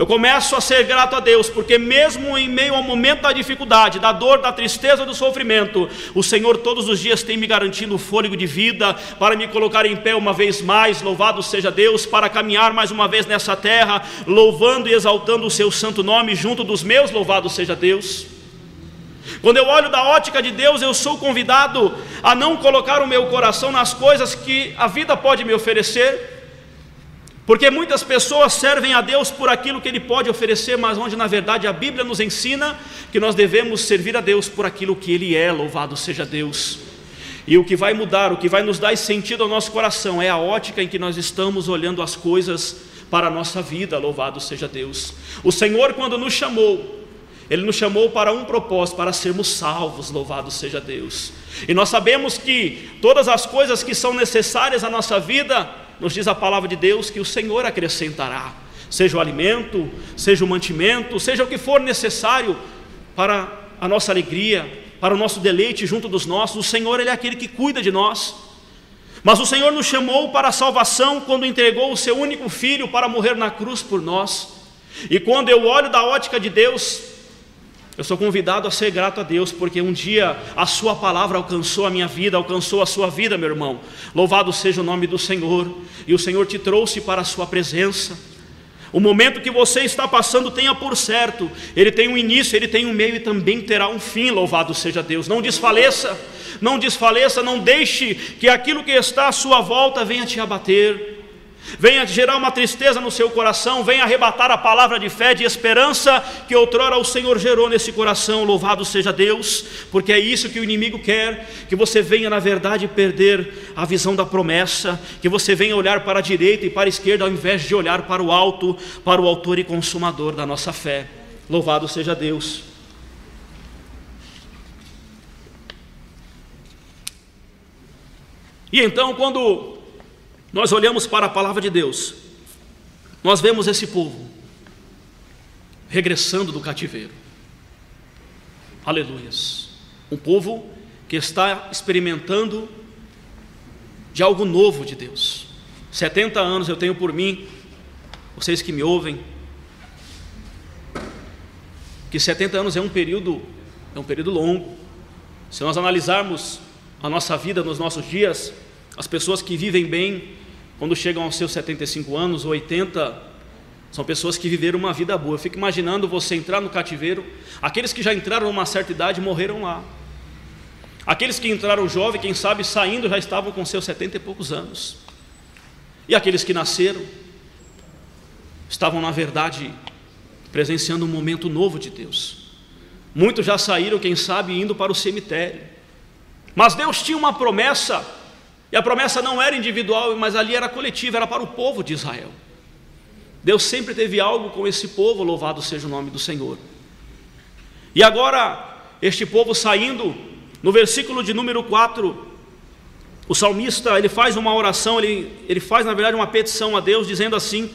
eu 0.01 0.07
começo 0.07 0.57
a 0.57 0.63
ser 0.63 0.85
grato 0.85 1.15
a 1.15 1.21
Deus, 1.21 1.51
porque 1.51 1.77
mesmo 1.77 2.39
em 2.39 2.49
meio 2.49 2.75
ao 2.75 2.83
momento 2.83 3.21
da 3.21 3.35
dificuldade, 3.35 3.99
da 3.99 4.13
dor, 4.13 4.39
da 4.39 4.51
tristeza, 4.51 5.05
do 5.05 5.15
sofrimento, 5.15 5.91
o 6.15 6.23
Senhor 6.23 6.57
todos 6.57 6.89
os 6.89 6.99
dias 6.99 7.23
tem 7.23 7.37
me 7.37 7.47
garantido 7.47 7.97
o 7.97 7.99
fôlego 7.99 8.35
de 8.35 8.47
vida 8.47 8.95
para 9.19 9.37
me 9.37 9.47
colocar 9.47 9.85
em 9.85 9.95
pé 9.95 10.15
uma 10.15 10.33
vez 10.33 10.63
mais, 10.63 11.03
louvado 11.03 11.43
seja 11.43 11.71
Deus, 11.71 12.07
para 12.07 12.31
caminhar 12.31 12.73
mais 12.73 12.91
uma 12.91 13.07
vez 13.07 13.27
nessa 13.27 13.55
terra, 13.55 14.03
louvando 14.27 14.89
e 14.89 14.95
exaltando 14.95 15.45
o 15.45 15.51
seu 15.51 15.71
santo 15.71 16.03
nome 16.03 16.35
junto 16.35 16.65
dos 16.65 16.83
meus, 16.83 17.11
louvado 17.11 17.51
seja 17.51 17.77
Deus. 17.77 18.25
Quando 19.43 19.59
eu 19.59 19.67
olho 19.67 19.91
da 19.91 20.03
ótica 20.03 20.41
de 20.41 20.51
Deus, 20.51 20.81
eu 20.81 20.95
sou 20.95 21.19
convidado 21.19 21.95
a 22.23 22.35
não 22.35 22.57
colocar 22.57 23.03
o 23.03 23.07
meu 23.07 23.27
coração 23.27 23.71
nas 23.71 23.93
coisas 23.93 24.35
que 24.35 24.75
a 24.79 24.87
vida 24.87 25.15
pode 25.15 25.45
me 25.45 25.53
oferecer, 25.53 26.40
porque 27.51 27.69
muitas 27.69 28.05
pessoas 28.05 28.53
servem 28.53 28.95
a 28.95 29.01
Deus 29.01 29.29
por 29.29 29.49
aquilo 29.49 29.81
que 29.81 29.89
Ele 29.89 29.99
pode 29.99 30.31
oferecer, 30.31 30.79
mas 30.79 30.97
onde 30.97 31.17
na 31.17 31.27
verdade 31.27 31.67
a 31.67 31.73
Bíblia 31.73 32.05
nos 32.05 32.21
ensina 32.21 32.79
que 33.11 33.19
nós 33.19 33.35
devemos 33.35 33.81
servir 33.81 34.17
a 34.17 34.21
Deus 34.21 34.49
por 34.49 34.65
aquilo 34.65 34.95
que 34.95 35.11
Ele 35.11 35.35
é, 35.35 35.51
louvado 35.51 35.97
seja 35.97 36.25
Deus. 36.25 36.79
E 37.49 37.59
o 37.59 37.65
que 37.65 37.75
vai 37.75 37.93
mudar, 37.93 38.33
o 38.33 38.37
que 38.37 38.49
vai 38.49 38.63
nos 38.63 38.79
dar 38.79 38.97
sentido 38.97 39.43
ao 39.43 39.49
nosso 39.49 39.73
coração 39.73 40.23
é 40.23 40.29
a 40.29 40.37
ótica 40.37 40.81
em 40.81 40.87
que 40.87 40.97
nós 40.97 41.17
estamos 41.17 41.69
olhando 41.69 42.03
as 42.03 42.15
coisas 42.15 42.83
para 43.11 43.27
a 43.27 43.31
nossa 43.31 43.61
vida, 43.61 43.99
louvado 43.99 44.39
seja 44.39 44.69
Deus. 44.69 45.13
O 45.43 45.51
Senhor, 45.51 45.95
quando 45.95 46.17
nos 46.17 46.33
chamou, 46.33 47.05
Ele 47.51 47.63
nos 47.63 47.75
chamou 47.75 48.11
para 48.11 48.33
um 48.33 48.45
propósito, 48.45 48.95
para 48.95 49.13
sermos 49.13 49.49
salvos, 49.49 50.13
louvado 50.13 50.53
seja 50.53 50.81
Deus. 50.81 51.33
E 51.67 51.75
nós 51.75 51.89
sabemos 51.89 52.39
que 52.39 52.91
todas 53.03 53.27
as 53.27 53.45
coisas 53.45 53.83
que 53.83 53.93
são 53.93 54.15
necessárias 54.15 54.85
à 54.85 54.89
nossa 54.89 55.19
vida, 55.19 55.69
nos 56.01 56.15
diz 56.15 56.27
a 56.27 56.35
palavra 56.35 56.69
de 56.69 56.77
Deus 56.77 57.11
que 57.11 57.21
o 57.21 57.25
Senhor 57.25 57.65
acrescentará, 57.67 58.55
seja 58.89 59.17
o 59.17 59.21
alimento, 59.21 59.91
seja 60.17 60.45
o 60.45 60.49
mantimento, 60.49 61.21
seja 61.21 61.45
o 61.45 61.47
que 61.47 61.59
for 61.59 61.81
necessário 61.81 62.57
para 63.15 63.49
a 63.81 63.87
nossa 63.87 64.11
alegria, 64.13 64.85
para 65.01 65.15
o 65.15 65.19
nosso 65.19 65.41
deleite 65.41 65.87
junto 65.87 66.09
dos 66.09 66.27
nossos. 66.27 66.57
O 66.57 66.69
Senhor, 66.69 67.01
Ele 67.01 67.09
é 67.09 67.13
aquele 67.13 67.37
que 67.37 67.49
cuida 67.49 67.83
de 67.83 67.91
nós. 67.91 68.35
Mas 69.23 69.39
o 69.39 69.47
Senhor 69.47 69.71
nos 69.73 69.87
chamou 69.87 70.31
para 70.31 70.49
a 70.49 70.53
salvação 70.53 71.21
quando 71.21 71.45
entregou 71.45 71.93
o 71.93 71.97
seu 71.97 72.19
único 72.19 72.49
filho 72.49 72.89
para 72.89 73.09
morrer 73.09 73.37
na 73.37 73.51
cruz 73.51 73.83
por 73.83 74.01
nós. 74.01 74.49
E 75.11 75.21
quando 75.21 75.49
eu 75.49 75.67
olho 75.67 75.91
da 75.91 76.03
ótica 76.03 76.41
de 76.41 76.49
Deus, 76.49 77.03
eu 78.01 78.05
sou 78.05 78.17
convidado 78.17 78.67
a 78.67 78.71
ser 78.71 78.91
grato 78.91 79.21
a 79.21 79.23
Deus, 79.23 79.53
porque 79.53 79.83
um 79.83 79.93
dia 79.93 80.35
a 80.57 80.65
Sua 80.65 80.97
palavra 80.97 81.37
alcançou 81.37 81.85
a 81.85 81.91
minha 81.91 82.07
vida, 82.07 82.35
alcançou 82.35 82.81
a 82.81 82.87
sua 82.87 83.11
vida, 83.11 83.37
meu 83.37 83.51
irmão. 83.51 83.79
Louvado 84.15 84.51
seja 84.55 84.81
o 84.81 84.85
nome 84.85 85.07
do 85.07 85.19
Senhor, 85.19 85.71
e 86.07 86.15
o 86.15 86.19
Senhor 86.19 86.47
te 86.47 86.59
trouxe 86.59 87.03
para 87.03 87.21
a 87.21 87.25
Sua 87.25 87.47
presença. 87.47 88.19
O 88.91 89.01
momento 89.01 89.43
que 89.43 89.51
você 89.51 89.81
está 89.81 90.09
passando, 90.09 90.51
tenha 90.51 90.75
por 90.75 90.97
certo, 90.97 91.51
ele 91.77 91.93
tem 91.93 92.09
um 92.09 92.17
início, 92.17 92.57
ele 92.57 92.67
tem 92.67 92.87
um 92.87 92.93
meio 92.95 93.17
e 93.17 93.21
também 93.21 93.61
terá 93.61 93.87
um 93.87 94.01
fim, 94.01 94.31
louvado 94.31 94.73
seja 94.73 95.03
Deus. 95.03 95.29
Não 95.29 95.43
desfaleça, 95.43 96.19
não 96.59 96.79
desfaleça, 96.79 97.43
não 97.43 97.59
deixe 97.59 98.15
que 98.15 98.49
aquilo 98.49 98.83
que 98.83 98.93
está 98.93 99.29
à 99.29 99.33
sua 99.33 99.61
volta 99.61 100.07
venha 100.07 100.25
te 100.25 100.41
abater. 100.41 101.20
Venha 101.79 102.07
gerar 102.07 102.37
uma 102.37 102.51
tristeza 102.51 103.01
no 103.01 103.11
seu 103.11 103.31
coração, 103.31 103.85
venha 103.85 104.05
arrebatar 104.05 104.51
a 104.51 104.59
palavra 104.59 104.99
de 104.99 105.09
fé, 105.09 105.35
de 105.35 105.45
esperança 105.45 106.23
que 106.49 106.55
outrora 106.55 106.97
o 106.97 107.05
Senhor 107.05 107.39
gerou 107.39 107.69
nesse 107.69 107.93
coração. 107.93 108.45
Louvado 108.45 108.85
seja 108.85 109.13
Deus, 109.13 109.65
porque 109.91 110.13
é 110.13 110.19
isso 110.19 110.49
que 110.49 110.61
o 110.61 110.65
inimigo 110.65 110.99
quer: 110.99 111.49
que 111.69 111.77
você 111.77 112.03
venha, 112.03 112.31
na 112.31 112.39
verdade, 112.39 112.89
perder 112.89 113.73
a 113.77 113.85
visão 113.85 114.17
da 114.17 114.25
promessa, 114.25 115.01
que 115.21 115.29
você 115.29 115.55
venha 115.55 115.77
olhar 115.77 116.05
para 116.05 116.19
a 116.19 116.23
direita 116.23 116.67
e 116.67 116.71
para 116.71 116.87
a 116.87 116.89
esquerda, 116.89 117.25
ao 117.25 117.31
invés 117.31 117.63
de 117.63 117.75
olhar 117.75 118.03
para 118.03 118.23
o 118.23 118.33
alto, 118.33 118.77
para 119.05 119.21
o 119.21 119.27
Autor 119.27 119.59
e 119.59 119.65
Consumador 119.65 120.35
da 120.35 120.47
nossa 120.47 120.73
fé. 120.73 121.07
Louvado 121.49 121.89
seja 121.89 122.15
Deus. 122.15 122.71
E 128.73 128.81
então, 128.81 129.15
quando 129.15 129.80
nós 130.53 130.73
olhamos 130.73 131.07
para 131.07 131.27
a 131.27 131.29
palavra 131.29 131.61
de 131.61 131.71
Deus, 131.71 132.15
nós 133.23 133.41
vemos 133.41 133.67
esse 133.67 133.87
povo 133.87 134.29
regressando 135.89 136.53
do 136.53 136.61
cativeiro. 136.61 137.11
Aleluias. 138.85 139.71
Um 140.11 140.17
povo 140.17 140.69
que 141.09 141.17
está 141.17 141.69
experimentando 141.71 142.69
de 144.13 144.23
algo 144.23 144.45
novo 144.45 144.85
de 144.85 144.95
Deus. 144.95 145.49
70 145.91 146.41
anos 146.41 146.69
eu 146.69 146.77
tenho 146.77 146.95
por 146.95 147.13
mim, 147.13 147.47
vocês 148.37 148.63
que 148.63 148.73
me 148.73 148.83
ouvem, 148.83 149.21
que 152.11 152.19
70 152.19 152.59
anos 152.59 152.77
é 152.77 152.81
um 152.81 152.89
período, 152.89 153.43
é 153.95 153.99
um 153.99 154.05
período 154.05 154.31
longo. 154.31 154.77
Se 155.51 155.63
nós 155.63 155.77
analisarmos 155.77 156.61
a 157.03 157.09
nossa 157.09 157.37
vida 157.37 157.63
nos 157.63 157.79
nossos 157.79 158.09
dias, 158.09 158.53
as 158.97 159.07
pessoas 159.07 159.43
que 159.43 159.57
vivem 159.57 159.87
bem, 159.87 160.37
quando 160.81 160.97
chegam 160.97 161.23
aos 161.23 161.37
seus 161.37 161.53
75 161.53 162.17
anos 162.17 162.47
ou 162.47 162.53
80, 162.53 163.23
são 163.93 164.03
pessoas 164.03 164.39
que 164.39 164.49
viveram 164.49 164.79
uma 164.79 164.95
vida 164.95 165.17
boa. 165.19 165.35
Eu 165.35 165.39
fico 165.39 165.59
imaginando 165.59 166.09
você 166.09 166.35
entrar 166.35 166.59
no 166.59 166.71
cativeiro, 166.71 167.23
aqueles 167.61 167.93
que 167.93 168.03
já 168.03 168.15
entraram 168.15 168.47
numa 168.47 168.65
certa 168.65 168.91
idade 168.91 169.21
morreram 169.21 169.61
lá. 169.61 169.85
Aqueles 171.05 171.39
que 171.39 171.51
entraram 171.51 171.87
jovem, 171.87 172.19
quem 172.19 172.33
sabe 172.33 172.65
saindo 172.65 173.11
já 173.11 173.19
estavam 173.19 173.53
com 173.53 173.63
seus 173.63 173.85
70 173.85 174.17
e 174.17 174.21
poucos 174.21 174.55
anos. 174.55 174.97
E 176.09 176.15
aqueles 176.15 176.43
que 176.43 176.55
nasceram 176.55 177.03
estavam 178.71 179.03
na 179.03 179.11
verdade 179.11 179.71
presenciando 180.51 181.05
um 181.05 181.09
momento 181.09 181.51
novo 181.51 181.79
de 181.79 181.91
Deus. 181.91 182.55
Muitos 183.15 183.45
já 183.45 183.59
saíram, 183.59 183.99
quem 183.99 184.17
sabe, 184.17 184.59
indo 184.59 184.75
para 184.75 184.91
o 184.91 184.95
cemitério. 184.95 185.61
Mas 186.55 186.75
Deus 186.75 187.03
tinha 187.03 187.19
uma 187.19 187.35
promessa 187.35 188.03
e 188.73 188.77
a 188.77 188.83
promessa 188.83 189.21
não 189.21 189.41
era 189.41 189.57
individual, 189.57 190.17
mas 190.17 190.37
ali 190.37 190.55
era 190.55 190.69
coletiva, 190.69 191.17
era 191.17 191.27
para 191.27 191.43
o 191.43 191.49
povo 191.49 191.83
de 191.83 191.93
Israel. 191.93 192.31
Deus 193.43 193.63
sempre 193.63 193.95
teve 193.95 194.21
algo 194.21 194.51
com 194.51 194.67
esse 194.67 194.89
povo, 194.89 195.23
louvado 195.23 195.61
seja 195.63 195.87
o 195.87 195.91
nome 195.91 196.11
do 196.11 196.19
Senhor. 196.19 196.59
E 197.95 198.03
agora, 198.03 198.79
este 199.01 199.27
povo 199.27 199.55
saindo, 199.55 200.15
no 200.63 200.71
versículo 200.71 201.23
de 201.25 201.35
número 201.35 201.65
4, 201.65 202.29
o 203.27 203.35
salmista, 203.35 203.99
ele 203.99 204.09
faz 204.09 204.37
uma 204.37 204.55
oração, 204.55 204.99
ele, 204.99 205.33
ele 205.49 205.61
faz 205.61 205.87
na 205.87 205.95
verdade 205.95 206.15
uma 206.15 206.27
petição 206.27 206.77
a 206.77 206.81
Deus, 206.81 207.07
dizendo 207.07 207.35
assim: 207.35 207.71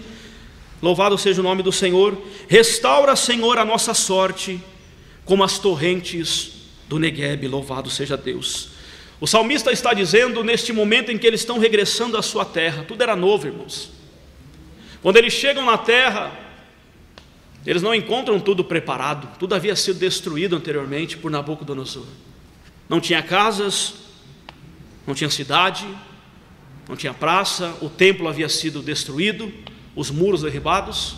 Louvado 0.81 1.17
seja 1.17 1.41
o 1.41 1.43
nome 1.43 1.63
do 1.63 1.71
Senhor, 1.71 2.17
restaura, 2.47 3.15
Senhor, 3.15 3.57
a 3.57 3.65
nossa 3.65 3.93
sorte, 3.93 4.61
como 5.25 5.43
as 5.43 5.57
torrentes 5.57 6.51
do 6.87 6.99
Negueb, 6.99 7.47
louvado 7.47 7.89
seja 7.89 8.15
Deus. 8.15 8.74
O 9.19 9.27
salmista 9.27 9.71
está 9.71 9.93
dizendo 9.93 10.43
neste 10.43 10.73
momento 10.73 11.11
em 11.11 11.17
que 11.17 11.25
eles 11.25 11.41
estão 11.41 11.57
regressando 11.57 12.17
à 12.17 12.21
sua 12.21 12.43
terra, 12.43 12.83
tudo 12.87 13.01
era 13.01 13.15
novo, 13.15 13.47
irmãos. 13.47 13.91
Quando 15.01 15.17
eles 15.17 15.33
chegam 15.33 15.63
na 15.65 15.77
terra, 15.77 16.31
eles 17.65 17.81
não 17.81 17.95
encontram 17.95 18.39
tudo 18.39 18.63
preparado, 18.63 19.37
tudo 19.39 19.55
havia 19.55 19.75
sido 19.75 19.99
destruído 19.99 20.55
anteriormente 20.55 21.17
por 21.17 21.31
Nabucodonosor. 21.31 22.05
Não 22.89 22.99
tinha 22.99 23.23
casas, 23.23 23.93
não 25.07 25.15
tinha 25.15 25.29
cidade, 25.29 25.87
não 26.87 26.95
tinha 26.95 27.13
praça, 27.13 27.73
o 27.81 27.89
templo 27.89 28.27
havia 28.27 28.49
sido 28.49 28.81
destruído, 28.81 29.51
os 29.95 30.11
muros 30.11 30.41
derribados. 30.41 31.15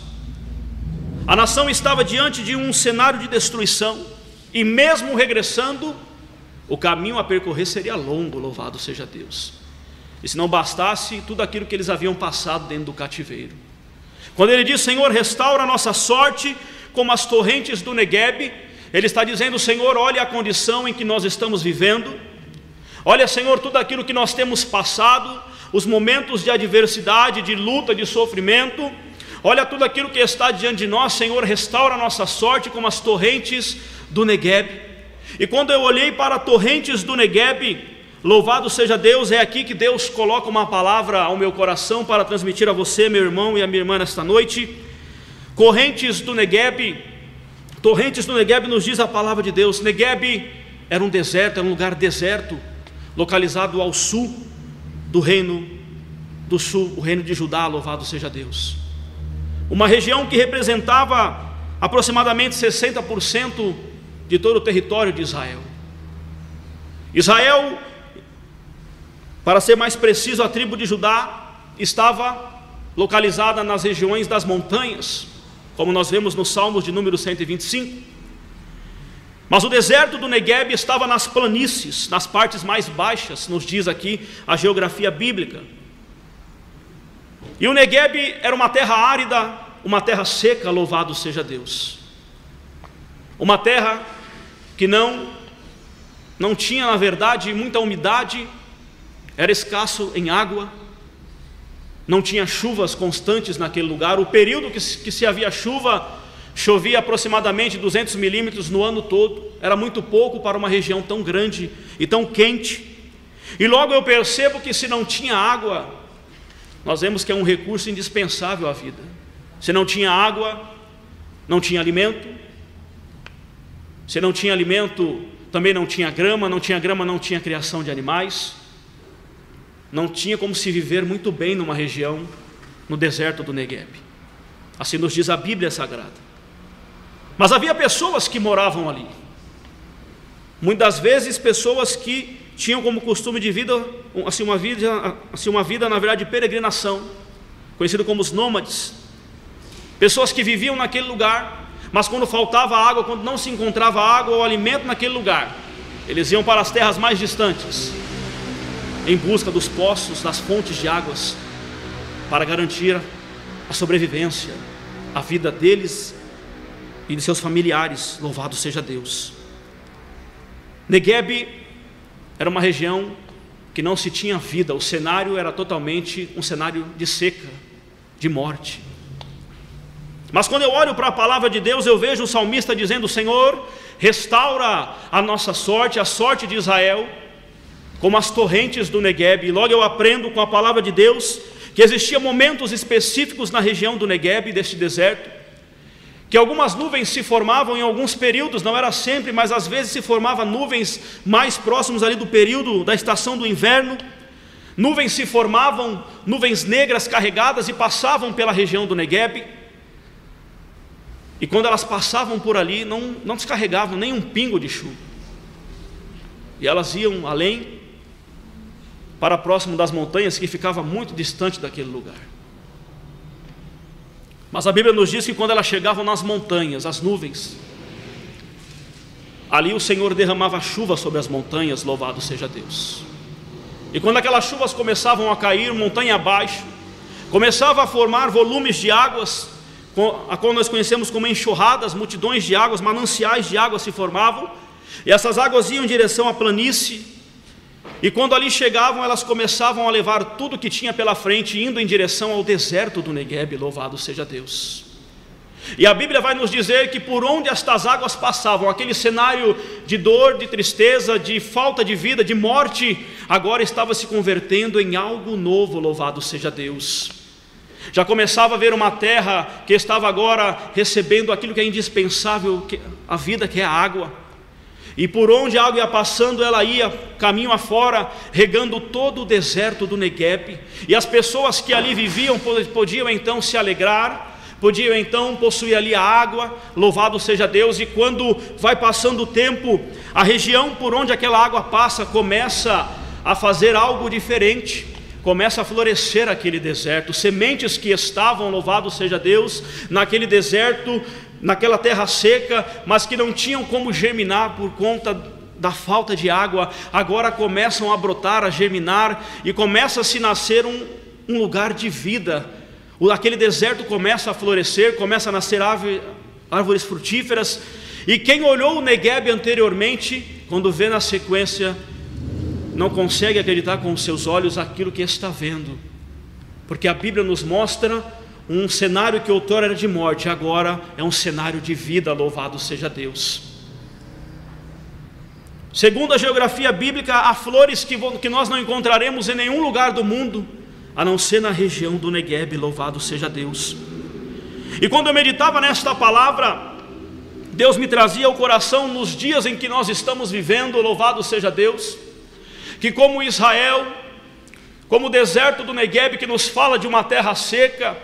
A 1.26 1.36
nação 1.36 1.68
estava 1.68 2.04
diante 2.04 2.42
de 2.42 2.56
um 2.56 2.72
cenário 2.72 3.20
de 3.20 3.28
destruição, 3.28 4.06
e 4.54 4.64
mesmo 4.64 5.14
regressando, 5.14 5.94
o 6.68 6.76
caminho 6.76 7.18
a 7.18 7.24
percorrer 7.24 7.66
seria 7.66 7.96
longo, 7.96 8.38
louvado 8.38 8.78
seja 8.78 9.06
Deus. 9.06 9.54
E 10.22 10.28
se 10.28 10.36
não 10.36 10.48
bastasse 10.48 11.22
tudo 11.26 11.42
aquilo 11.42 11.64
que 11.64 11.74
eles 11.74 11.88
haviam 11.88 12.14
passado 12.14 12.66
dentro 12.66 12.86
do 12.86 12.92
cativeiro. 12.92 13.56
Quando 14.34 14.50
ele 14.50 14.64
diz, 14.64 14.80
Senhor, 14.80 15.10
restaura 15.10 15.62
a 15.62 15.66
nossa 15.66 15.92
sorte 15.92 16.56
como 16.92 17.12
as 17.12 17.24
torrentes 17.24 17.80
do 17.80 17.94
Negueb, 17.94 18.52
ele 18.92 19.06
está 19.06 19.24
dizendo, 19.24 19.58
Senhor, 19.58 19.96
olha 19.96 20.22
a 20.22 20.26
condição 20.26 20.88
em 20.88 20.94
que 20.94 21.04
nós 21.04 21.24
estamos 21.24 21.62
vivendo. 21.62 22.18
Olha, 23.04 23.26
Senhor, 23.26 23.58
tudo 23.58 23.76
aquilo 23.78 24.04
que 24.04 24.12
nós 24.12 24.34
temos 24.34 24.64
passado, 24.64 25.42
os 25.72 25.86
momentos 25.86 26.42
de 26.42 26.50
adversidade, 26.50 27.42
de 27.42 27.54
luta, 27.54 27.94
de 27.94 28.04
sofrimento. 28.06 28.90
Olha 29.42 29.64
tudo 29.64 29.84
aquilo 29.84 30.10
que 30.10 30.18
está 30.18 30.50
diante 30.50 30.78
de 30.78 30.86
nós, 30.86 31.12
Senhor, 31.12 31.44
restaura 31.44 31.94
a 31.94 31.98
nossa 31.98 32.26
sorte 32.26 32.70
como 32.70 32.86
as 32.86 33.00
torrentes 33.00 33.76
do 34.10 34.24
Negueb. 34.24 34.87
E 35.38 35.46
quando 35.46 35.70
eu 35.70 35.82
olhei 35.82 36.10
para 36.10 36.38
torrentes 36.38 37.04
do 37.04 37.14
Negueb, 37.14 37.78
louvado 38.24 38.68
seja 38.68 38.98
Deus, 38.98 39.30
é 39.30 39.38
aqui 39.38 39.62
que 39.62 39.72
Deus 39.72 40.08
coloca 40.08 40.48
uma 40.48 40.66
palavra 40.66 41.20
ao 41.20 41.36
meu 41.36 41.52
coração 41.52 42.04
para 42.04 42.24
transmitir 42.24 42.68
a 42.68 42.72
você, 42.72 43.08
meu 43.08 43.24
irmão 43.24 43.56
e 43.56 43.62
a 43.62 43.66
minha 43.66 43.80
irmã 43.80 43.98
nesta 43.98 44.24
noite. 44.24 44.76
Correntes 45.54 46.20
do 46.20 46.34
Negueb, 46.34 46.96
torrentes 47.80 48.26
do 48.26 48.34
Negueb 48.34 48.66
nos 48.66 48.84
diz 48.84 48.98
a 48.98 49.06
palavra 49.06 49.42
de 49.42 49.52
Deus. 49.52 49.80
Negueb 49.80 50.50
era 50.90 51.04
um 51.04 51.08
deserto, 51.08 51.58
era 51.58 51.66
um 51.66 51.70
lugar 51.70 51.94
deserto, 51.94 52.58
localizado 53.16 53.80
ao 53.80 53.92
sul 53.92 54.34
do 55.06 55.20
reino 55.20 55.68
do 56.48 56.58
sul, 56.58 56.94
o 56.96 57.00
reino 57.00 57.22
de 57.22 57.34
Judá, 57.34 57.66
louvado 57.68 58.04
seja 58.04 58.28
Deus. 58.28 58.76
Uma 59.70 59.86
região 59.86 60.26
que 60.26 60.36
representava 60.36 61.46
aproximadamente 61.80 62.56
60% 62.56 63.74
de 64.28 64.38
todo 64.38 64.58
o 64.58 64.60
território 64.60 65.12
de 65.12 65.22
Israel. 65.22 65.60
Israel, 67.12 67.78
para 69.44 69.60
ser 69.60 69.76
mais 69.76 69.96
preciso, 69.96 70.42
a 70.42 70.48
tribo 70.48 70.76
de 70.76 70.84
Judá 70.84 71.56
estava 71.78 72.60
localizada 72.96 73.64
nas 73.64 73.82
regiões 73.82 74.26
das 74.26 74.44
montanhas, 74.44 75.26
como 75.76 75.92
nós 75.92 76.10
vemos 76.10 76.34
no 76.34 76.44
Salmos 76.44 76.84
de 76.84 76.92
número 76.92 77.16
125. 77.16 78.02
Mas 79.48 79.64
o 79.64 79.68
deserto 79.68 80.18
do 80.18 80.28
Negueb 80.28 80.72
estava 80.72 81.06
nas 81.06 81.26
planícies, 81.26 82.08
nas 82.10 82.26
partes 82.26 82.62
mais 82.62 82.88
baixas, 82.88 83.48
nos 83.48 83.64
diz 83.64 83.88
aqui 83.88 84.28
a 84.46 84.56
geografia 84.56 85.10
bíblica. 85.10 85.62
E 87.58 87.66
o 87.66 87.72
Negueb 87.72 88.36
era 88.42 88.54
uma 88.54 88.68
terra 88.68 88.94
árida, 88.94 89.54
uma 89.82 90.02
terra 90.02 90.24
seca, 90.24 90.70
louvado 90.70 91.14
seja 91.14 91.42
Deus. 91.42 91.98
Uma 93.38 93.56
terra 93.56 94.02
que 94.78 94.86
não 94.86 95.36
não 96.38 96.54
tinha, 96.54 96.86
na 96.86 96.96
verdade, 96.96 97.52
muita 97.52 97.80
umidade, 97.80 98.46
era 99.36 99.50
escasso 99.50 100.12
em 100.14 100.30
água, 100.30 100.72
não 102.06 102.22
tinha 102.22 102.46
chuvas 102.46 102.94
constantes 102.94 103.58
naquele 103.58 103.88
lugar. 103.88 104.20
O 104.20 104.26
período 104.26 104.70
que, 104.70 104.78
que 104.78 105.10
se 105.10 105.26
havia 105.26 105.50
chuva, 105.50 106.20
chovia 106.54 107.00
aproximadamente 107.00 107.76
200 107.76 108.14
milímetros 108.14 108.70
no 108.70 108.84
ano 108.84 109.02
todo, 109.02 109.50
era 109.60 109.76
muito 109.76 110.00
pouco 110.00 110.40
para 110.40 110.56
uma 110.56 110.68
região 110.68 111.02
tão 111.02 111.22
grande 111.22 111.70
e 111.98 112.06
tão 112.06 112.24
quente. 112.24 112.96
E 113.58 113.66
logo 113.66 113.92
eu 113.92 114.02
percebo 114.02 114.60
que 114.60 114.72
se 114.72 114.86
não 114.86 115.04
tinha 115.04 115.36
água, 115.36 115.92
nós 116.84 117.00
vemos 117.00 117.24
que 117.24 117.32
é 117.32 117.34
um 117.34 117.42
recurso 117.42 117.90
indispensável 117.90 118.68
à 118.68 118.72
vida. 118.72 119.02
Se 119.60 119.72
não 119.72 119.84
tinha 119.84 120.10
água, 120.10 120.70
não 121.48 121.60
tinha 121.60 121.80
alimento, 121.80 122.28
se 124.08 124.22
não 124.22 124.32
tinha 124.32 124.54
alimento, 124.54 125.22
também 125.52 125.74
não 125.74 125.86
tinha 125.86 126.10
grama, 126.10 126.48
não 126.48 126.58
tinha 126.58 126.78
grama, 126.78 127.04
não 127.04 127.18
tinha 127.18 127.38
criação 127.38 127.84
de 127.84 127.90
animais. 127.90 128.54
Não 129.92 130.08
tinha 130.08 130.38
como 130.38 130.54
se 130.54 130.72
viver 130.72 131.04
muito 131.04 131.30
bem 131.30 131.54
numa 131.54 131.74
região 131.74 132.26
no 132.88 132.96
deserto 132.96 133.42
do 133.42 133.52
Negev. 133.52 133.86
Assim 134.78 134.96
nos 134.96 135.12
diz 135.12 135.28
a 135.28 135.36
Bíblia 135.36 135.70
Sagrada. 135.70 136.28
Mas 137.36 137.52
havia 137.52 137.74
pessoas 137.74 138.26
que 138.26 138.40
moravam 138.40 138.88
ali. 138.88 139.06
Muitas 140.60 140.98
vezes 140.98 141.36
pessoas 141.36 141.94
que 141.94 142.40
tinham 142.56 142.82
como 142.82 143.02
costume 143.02 143.38
de 143.38 143.52
vida 143.52 143.74
assim 144.26 144.42
uma 144.42 144.56
vida, 144.56 145.16
assim 145.32 145.50
uma 145.50 145.62
vida 145.62 145.86
na 145.86 145.98
verdade 145.98 146.24
de 146.24 146.30
peregrinação, 146.30 147.10
conhecido 147.76 148.06
como 148.06 148.22
os 148.22 148.32
nômades. 148.32 148.94
Pessoas 149.98 150.32
que 150.32 150.42
viviam 150.42 150.74
naquele 150.76 151.06
lugar 151.06 151.67
mas 151.92 152.08
quando 152.08 152.26
faltava 152.26 152.76
água, 152.76 153.04
quando 153.04 153.22
não 153.24 153.38
se 153.38 153.50
encontrava 153.50 154.00
água 154.00 154.36
ou 154.36 154.42
alimento 154.42 154.84
naquele 154.86 155.14
lugar, 155.14 155.56
eles 156.06 156.30
iam 156.32 156.42
para 156.42 156.60
as 156.60 156.70
terras 156.70 156.98
mais 156.98 157.18
distantes, 157.18 157.92
em 159.06 159.16
busca 159.16 159.50
dos 159.50 159.68
poços, 159.68 160.22
das 160.22 160.38
fontes 160.38 160.76
de 160.76 160.88
águas. 160.88 161.36
para 162.30 162.44
garantir 162.44 163.00
a 163.68 163.72
sobrevivência, 163.72 164.52
a 165.14 165.20
vida 165.20 165.50
deles 165.50 166.14
e 167.08 167.16
de 167.16 167.22
seus 167.22 167.40
familiares. 167.40 168.18
Louvado 168.20 168.54
seja 168.54 168.82
Deus. 168.82 169.32
Negueb 170.88 171.48
era 172.38 172.48
uma 172.48 172.60
região 172.60 173.16
que 173.74 173.82
não 173.82 173.96
se 173.96 174.10
tinha 174.10 174.38
vida, 174.38 174.74
o 174.74 174.80
cenário 174.80 175.36
era 175.36 175.52
totalmente 175.52 176.28
um 176.36 176.42
cenário 176.42 176.84
de 176.96 177.06
seca, 177.06 177.48
de 178.18 178.28
morte. 178.28 178.80
Mas 180.30 180.46
quando 180.46 180.62
eu 180.62 180.70
olho 180.70 180.94
para 180.94 181.06
a 181.06 181.12
palavra 181.12 181.48
de 181.48 181.58
Deus, 181.58 181.86
eu 181.86 181.96
vejo 181.98 182.24
o 182.24 182.26
salmista 182.26 182.76
dizendo: 182.76 183.08
Senhor, 183.08 183.66
restaura 183.98 184.94
a 185.10 185.22
nossa 185.22 185.54
sorte, 185.54 185.98
a 185.98 186.04
sorte 186.04 186.46
de 186.46 186.54
Israel, 186.54 187.08
como 188.00 188.16
as 188.16 188.30
torrentes 188.30 188.88
do 188.88 189.00
Negueb. 189.00 189.46
E 189.46 189.52
logo 189.52 189.72
eu 189.72 189.82
aprendo 189.82 190.30
com 190.30 190.40
a 190.40 190.46
palavra 190.46 190.82
de 190.82 190.92
Deus 190.92 191.40
que 191.74 191.82
existiam 191.82 192.20
momentos 192.20 192.72
específicos 192.72 193.50
na 193.50 193.60
região 193.60 193.96
do 193.96 194.06
Negueb, 194.06 194.52
deste 194.52 194.74
deserto, 194.74 195.30
que 196.28 196.36
algumas 196.36 196.74
nuvens 196.74 197.08
se 197.08 197.22
formavam 197.22 197.76
em 197.76 197.80
alguns 197.80 198.14
períodos, 198.14 198.62
não 198.62 198.76
era 198.76 198.92
sempre, 198.92 199.32
mas 199.32 199.50
às 199.50 199.66
vezes 199.66 199.92
se 199.92 200.02
formavam 200.02 200.44
nuvens 200.44 201.00
mais 201.24 201.56
próximos 201.56 202.02
ali 202.02 202.16
do 202.16 202.26
período 202.26 202.84
da 202.84 202.94
estação 202.94 203.38
do 203.38 203.46
inverno. 203.46 203.96
Nuvens 204.76 205.12
se 205.12 205.24
formavam, 205.24 206.04
nuvens 206.26 206.64
negras 206.64 207.08
carregadas 207.08 207.68
e 207.68 207.72
passavam 207.72 208.32
pela 208.32 208.52
região 208.52 208.84
do 208.84 208.94
Negueb. 208.94 209.57
E 211.40 211.46
quando 211.46 211.66
elas 211.66 211.84
passavam 211.84 212.38
por 212.38 212.56
ali, 212.56 212.84
não, 212.84 213.16
não 213.24 213.36
descarregavam 213.36 213.96
nem 213.96 214.12
um 214.12 214.20
pingo 214.20 214.58
de 214.58 214.68
chuva. 214.68 214.96
E 216.60 216.66
elas 216.66 216.94
iam 216.94 217.26
além, 217.26 217.78
para 219.20 219.38
próximo 219.38 219.76
das 219.76 219.90
montanhas, 219.90 220.38
que 220.38 220.46
ficava 220.46 220.82
muito 220.82 221.14
distante 221.14 221.60
daquele 221.60 221.90
lugar. 221.90 222.28
Mas 224.50 224.66
a 224.66 224.72
Bíblia 224.72 224.94
nos 224.94 225.10
diz 225.10 225.26
que 225.26 225.34
quando 225.34 225.50
elas 225.50 225.66
chegavam 225.66 226.04
nas 226.04 226.22
montanhas, 226.22 226.86
as 226.86 227.00
nuvens, 227.00 227.56
ali 229.50 229.72
o 229.72 229.80
Senhor 229.80 230.14
derramava 230.14 230.60
chuva 230.60 230.96
sobre 230.96 231.18
as 231.18 231.28
montanhas, 231.28 231.84
louvado 231.84 232.20
seja 232.20 232.48
Deus. 232.48 233.02
E 233.92 234.00
quando 234.00 234.16
aquelas 234.16 234.44
chuvas 234.44 234.72
começavam 234.72 235.30
a 235.30 235.36
cair 235.36 235.72
montanha 235.72 236.14
abaixo, 236.14 236.64
começava 237.30 237.82
a 237.82 237.86
formar 237.86 238.30
volumes 238.30 238.76
de 238.76 238.90
águas, 238.90 239.48
a 240.28 240.36
qual 240.36 240.52
nós 240.52 240.68
conhecemos 240.68 241.10
como 241.10 241.26
enxurradas, 241.26 241.94
multidões 241.94 242.44
de 242.44 242.54
águas, 242.54 242.80
mananciais 242.80 243.48
de 243.48 243.56
água 243.56 243.78
se 243.78 243.92
formavam, 243.92 244.50
e 245.04 245.12
essas 245.12 245.38
águas 245.38 245.70
iam 245.70 245.84
em 245.84 245.88
direção 245.88 246.28
à 246.28 246.34
planície, 246.34 247.18
e 248.00 248.10
quando 248.10 248.34
ali 248.34 248.50
chegavam, 248.50 249.02
elas 249.02 249.24
começavam 249.24 249.88
a 249.88 249.90
levar 249.90 250.36
tudo 250.36 250.58
que 250.58 250.70
tinha 250.70 250.92
pela 250.92 251.14
frente, 251.14 251.60
indo 251.60 251.80
em 251.80 251.86
direção 251.86 252.32
ao 252.32 252.44
deserto 252.44 253.02
do 253.02 253.12
Negueb, 253.12 253.56
louvado 253.56 253.98
seja 253.98 254.24
Deus. 254.24 254.84
E 255.76 255.84
a 255.84 255.92
Bíblia 255.92 256.20
vai 256.20 256.34
nos 256.34 256.50
dizer 256.50 256.90
que 256.90 257.00
por 257.00 257.24
onde 257.24 257.48
estas 257.48 257.84
águas 257.86 258.14
passavam, 258.14 258.70
aquele 258.70 258.94
cenário 258.94 259.56
de 259.84 259.98
dor, 259.98 260.38
de 260.38 260.46
tristeza, 260.46 261.18
de 261.18 261.40
falta 261.40 261.84
de 261.84 261.96
vida, 261.96 262.22
de 262.22 262.34
morte, 262.34 263.04
agora 263.28 263.62
estava 263.62 263.92
se 263.92 264.06
convertendo 264.06 264.80
em 264.80 264.94
algo 264.94 265.36
novo, 265.36 265.80
louvado 265.80 266.22
seja 266.22 266.50
Deus. 266.50 267.17
Já 267.92 268.04
começava 268.04 268.54
a 268.54 268.58
ver 268.58 268.72
uma 268.72 268.90
terra 268.90 269.62
que 269.66 269.72
estava 269.72 270.08
agora 270.08 270.56
recebendo 270.74 271.32
aquilo 271.32 271.54
que 271.54 271.60
é 271.60 271.64
indispensável, 271.64 272.66
a 273.06 273.16
vida 273.16 273.48
que 273.48 273.60
é 273.60 273.64
a 273.64 273.70
água. 273.70 274.12
E 274.96 275.06
por 275.06 275.30
onde 275.30 275.56
a 275.56 275.64
água 275.64 275.78
ia 275.78 275.86
passando, 275.86 276.42
ela 276.42 276.64
ia 276.64 276.90
caminho 277.18 277.52
afora, 277.52 278.10
regando 278.32 278.80
todo 278.80 279.22
o 279.22 279.24
deserto 279.24 279.86
do 279.86 279.96
Negueb. 279.96 280.58
E 280.88 280.94
as 280.94 281.06
pessoas 281.06 281.60
que 281.60 281.72
ali 281.72 281.94
viviam 281.94 282.36
podiam 282.74 283.08
então 283.08 283.40
se 283.40 283.56
alegrar, 283.56 284.40
podiam 284.60 284.96
então 284.96 285.36
possuir 285.36 285.76
ali 285.76 285.94
a 285.94 286.02
água, 286.02 286.52
louvado 286.74 287.18
seja 287.20 287.46
Deus. 287.46 287.78
E 287.78 287.86
quando 287.86 288.36
vai 288.58 288.74
passando 288.74 289.22
o 289.22 289.26
tempo, 289.26 289.80
a 290.12 290.24
região 290.24 290.74
por 290.74 290.92
onde 290.92 291.12
aquela 291.12 291.38
água 291.38 291.62
passa 291.62 292.04
começa 292.04 292.88
a 293.24 293.36
fazer 293.36 293.76
algo 293.76 294.10
diferente 294.10 294.97
começa 295.28 295.60
a 295.60 295.64
florescer 295.64 296.26
aquele 296.26 296.58
deserto, 296.58 297.12
sementes 297.12 297.76
que 297.76 297.90
estavam, 297.90 298.48
louvado 298.48 298.90
seja 298.90 299.18
Deus, 299.18 299.62
naquele 299.90 300.26
deserto, 300.26 301.02
naquela 301.38 301.76
terra 301.76 302.06
seca, 302.06 302.66
mas 302.86 303.04
que 303.04 303.14
não 303.14 303.30
tinham 303.30 303.62
como 303.62 303.92
germinar 303.92 304.56
por 304.56 304.72
conta 304.72 305.12
da 305.58 305.70
falta 305.70 306.16
de 306.16 306.30
água, 306.30 306.70
agora 306.90 307.30
começam 307.30 307.92
a 307.92 307.96
brotar, 307.98 308.42
a 308.42 308.48
germinar 308.48 309.22
e 309.44 309.52
começa 309.52 310.00
a 310.00 310.04
se 310.04 310.18
nascer 310.18 310.64
um, 310.64 310.86
um 311.28 311.36
lugar 311.36 311.74
de 311.74 311.90
vida. 311.90 312.46
Aquele 313.12 313.36
deserto 313.36 313.84
começa 313.84 314.30
a 314.30 314.34
florescer, 314.34 314.96
começa 314.96 315.28
a 315.28 315.32
nascer 315.32 315.60
árvore, 315.60 316.00
árvores 316.50 316.84
frutíferas. 316.84 317.60
E 318.06 318.18
quem 318.18 318.42
olhou 318.44 318.78
o 318.78 318.80
Negueb 318.80 319.28
anteriormente, 319.30 320.26
quando 320.48 320.72
vê 320.72 320.88
na 320.88 321.00
sequência 321.00 321.76
não 322.78 322.88
consegue 322.88 323.40
acreditar 323.40 323.78
com 323.78 323.92
os 323.92 324.04
seus 324.04 324.28
olhos 324.28 324.56
aquilo 324.56 324.92
que 324.92 325.02
está 325.02 325.28
vendo, 325.30 325.76
porque 326.68 326.86
a 326.86 326.94
Bíblia 326.94 327.24
nos 327.24 327.42
mostra 327.42 328.04
um 328.48 328.68
cenário 328.68 329.20
que 329.20 329.32
outrora 329.32 329.66
era 329.66 329.74
de 329.74 329.88
morte, 329.88 330.28
agora 330.28 330.80
é 330.96 331.02
um 331.02 331.10
cenário 331.10 331.60
de 331.60 331.74
vida, 331.74 332.12
louvado 332.12 332.56
seja 332.56 332.88
Deus. 332.88 333.42
Segundo 335.74 336.14
a 336.14 336.18
geografia 336.18 336.70
bíblica, 336.70 337.14
há 337.14 337.34
flores 337.34 337.82
que, 337.82 337.98
que 338.20 338.28
nós 338.28 338.48
não 338.48 338.56
encontraremos 338.56 339.28
em 339.28 339.34
nenhum 339.34 339.60
lugar 339.60 339.90
do 339.90 340.04
mundo, 340.04 340.46
a 340.94 341.04
não 341.04 341.18
ser 341.18 341.42
na 341.42 341.50
região 341.50 341.96
do 341.96 342.12
Negueb, 342.12 342.56
louvado 342.56 343.00
seja 343.00 343.28
Deus. 343.28 343.76
E 344.80 344.88
quando 344.88 345.08
eu 345.08 345.14
meditava 345.14 345.60
nesta 345.60 345.96
palavra, 345.96 346.74
Deus 347.54 347.76
me 347.76 347.88
trazia 347.88 348.26
ao 348.26 348.34
coração 348.34 348.86
nos 348.86 349.16
dias 349.16 349.46
em 349.46 349.56
que 349.56 349.68
nós 349.68 349.88
estamos 349.88 350.30
vivendo, 350.30 350.80
louvado 350.80 351.24
seja 351.24 351.50
Deus 351.50 352.06
que 352.80 352.92
como 352.92 353.22
Israel, 353.22 353.86
como 354.88 355.06
o 355.06 355.10
deserto 355.10 355.64
do 355.64 355.74
Negueb 355.74 356.16
que 356.16 356.26
nos 356.26 356.48
fala 356.48 356.78
de 356.78 356.86
uma 356.86 357.02
terra 357.02 357.34
seca, 357.34 357.96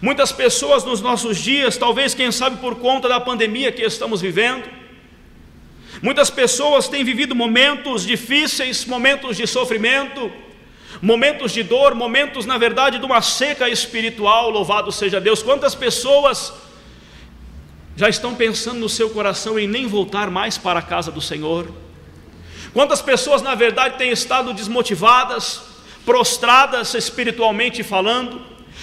muitas 0.00 0.32
pessoas 0.32 0.84
nos 0.84 1.00
nossos 1.00 1.38
dias, 1.38 1.76
talvez 1.76 2.14
quem 2.14 2.30
sabe 2.30 2.58
por 2.58 2.76
conta 2.76 3.08
da 3.08 3.18
pandemia 3.18 3.72
que 3.72 3.82
estamos 3.82 4.20
vivendo, 4.20 4.68
muitas 6.02 6.30
pessoas 6.30 6.88
têm 6.88 7.02
vivido 7.02 7.34
momentos 7.34 8.04
difíceis, 8.04 8.84
momentos 8.84 9.36
de 9.36 9.46
sofrimento, 9.46 10.30
momentos 11.00 11.52
de 11.52 11.62
dor, 11.62 11.94
momentos 11.94 12.46
na 12.46 12.58
verdade 12.58 12.98
de 12.98 13.04
uma 13.04 13.22
seca 13.22 13.68
espiritual, 13.68 14.50
louvado 14.50 14.92
seja 14.92 15.20
Deus. 15.20 15.42
Quantas 15.42 15.74
pessoas 15.74 16.52
já 17.96 18.08
estão 18.08 18.34
pensando 18.34 18.78
no 18.78 18.88
seu 18.88 19.08
coração 19.08 19.58
em 19.58 19.66
nem 19.66 19.86
voltar 19.86 20.30
mais 20.30 20.58
para 20.58 20.80
a 20.80 20.82
casa 20.82 21.10
do 21.10 21.20
Senhor? 21.20 21.85
Quantas 22.76 23.00
pessoas, 23.00 23.40
na 23.40 23.54
verdade, 23.54 23.96
têm 23.96 24.10
estado 24.10 24.52
desmotivadas, 24.52 25.62
prostradas 26.04 26.92
espiritualmente 26.92 27.82
falando? 27.82 28.38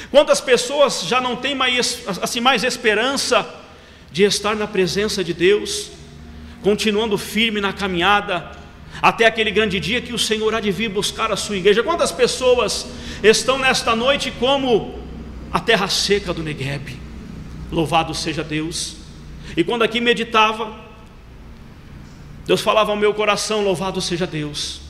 Quantas 0.09 0.41
pessoas 0.41 1.03
já 1.03 1.21
não 1.21 1.35
têm 1.35 1.53
mais, 1.53 2.01
assim, 2.19 2.39
mais 2.39 2.63
esperança 2.63 3.47
de 4.11 4.23
estar 4.23 4.55
na 4.55 4.65
presença 4.65 5.23
de 5.23 5.31
Deus, 5.31 5.91
continuando 6.63 7.19
firme 7.19 7.61
na 7.61 7.71
caminhada, 7.71 8.53
até 8.99 9.27
aquele 9.27 9.51
grande 9.51 9.79
dia 9.79 10.01
que 10.01 10.11
o 10.11 10.17
Senhor 10.17 10.55
há 10.55 10.59
de 10.59 10.71
vir 10.71 10.89
buscar 10.89 11.31
a 11.31 11.35
sua 11.35 11.57
igreja? 11.57 11.83
Quantas 11.83 12.11
pessoas 12.11 12.87
estão 13.21 13.59
nesta 13.59 13.95
noite 13.95 14.33
como 14.39 15.03
a 15.51 15.59
terra 15.59 15.87
seca 15.87 16.33
do 16.33 16.41
Negueb? 16.41 16.99
Louvado 17.71 18.15
seja 18.15 18.43
Deus. 18.43 18.95
E 19.55 19.63
quando 19.63 19.83
aqui 19.83 20.01
meditava, 20.01 20.82
Deus 22.45 22.61
falava 22.61 22.91
ao 22.91 22.97
meu 22.97 23.13
coração: 23.13 23.63
louvado 23.63 24.01
seja 24.01 24.25
Deus, 24.25 24.81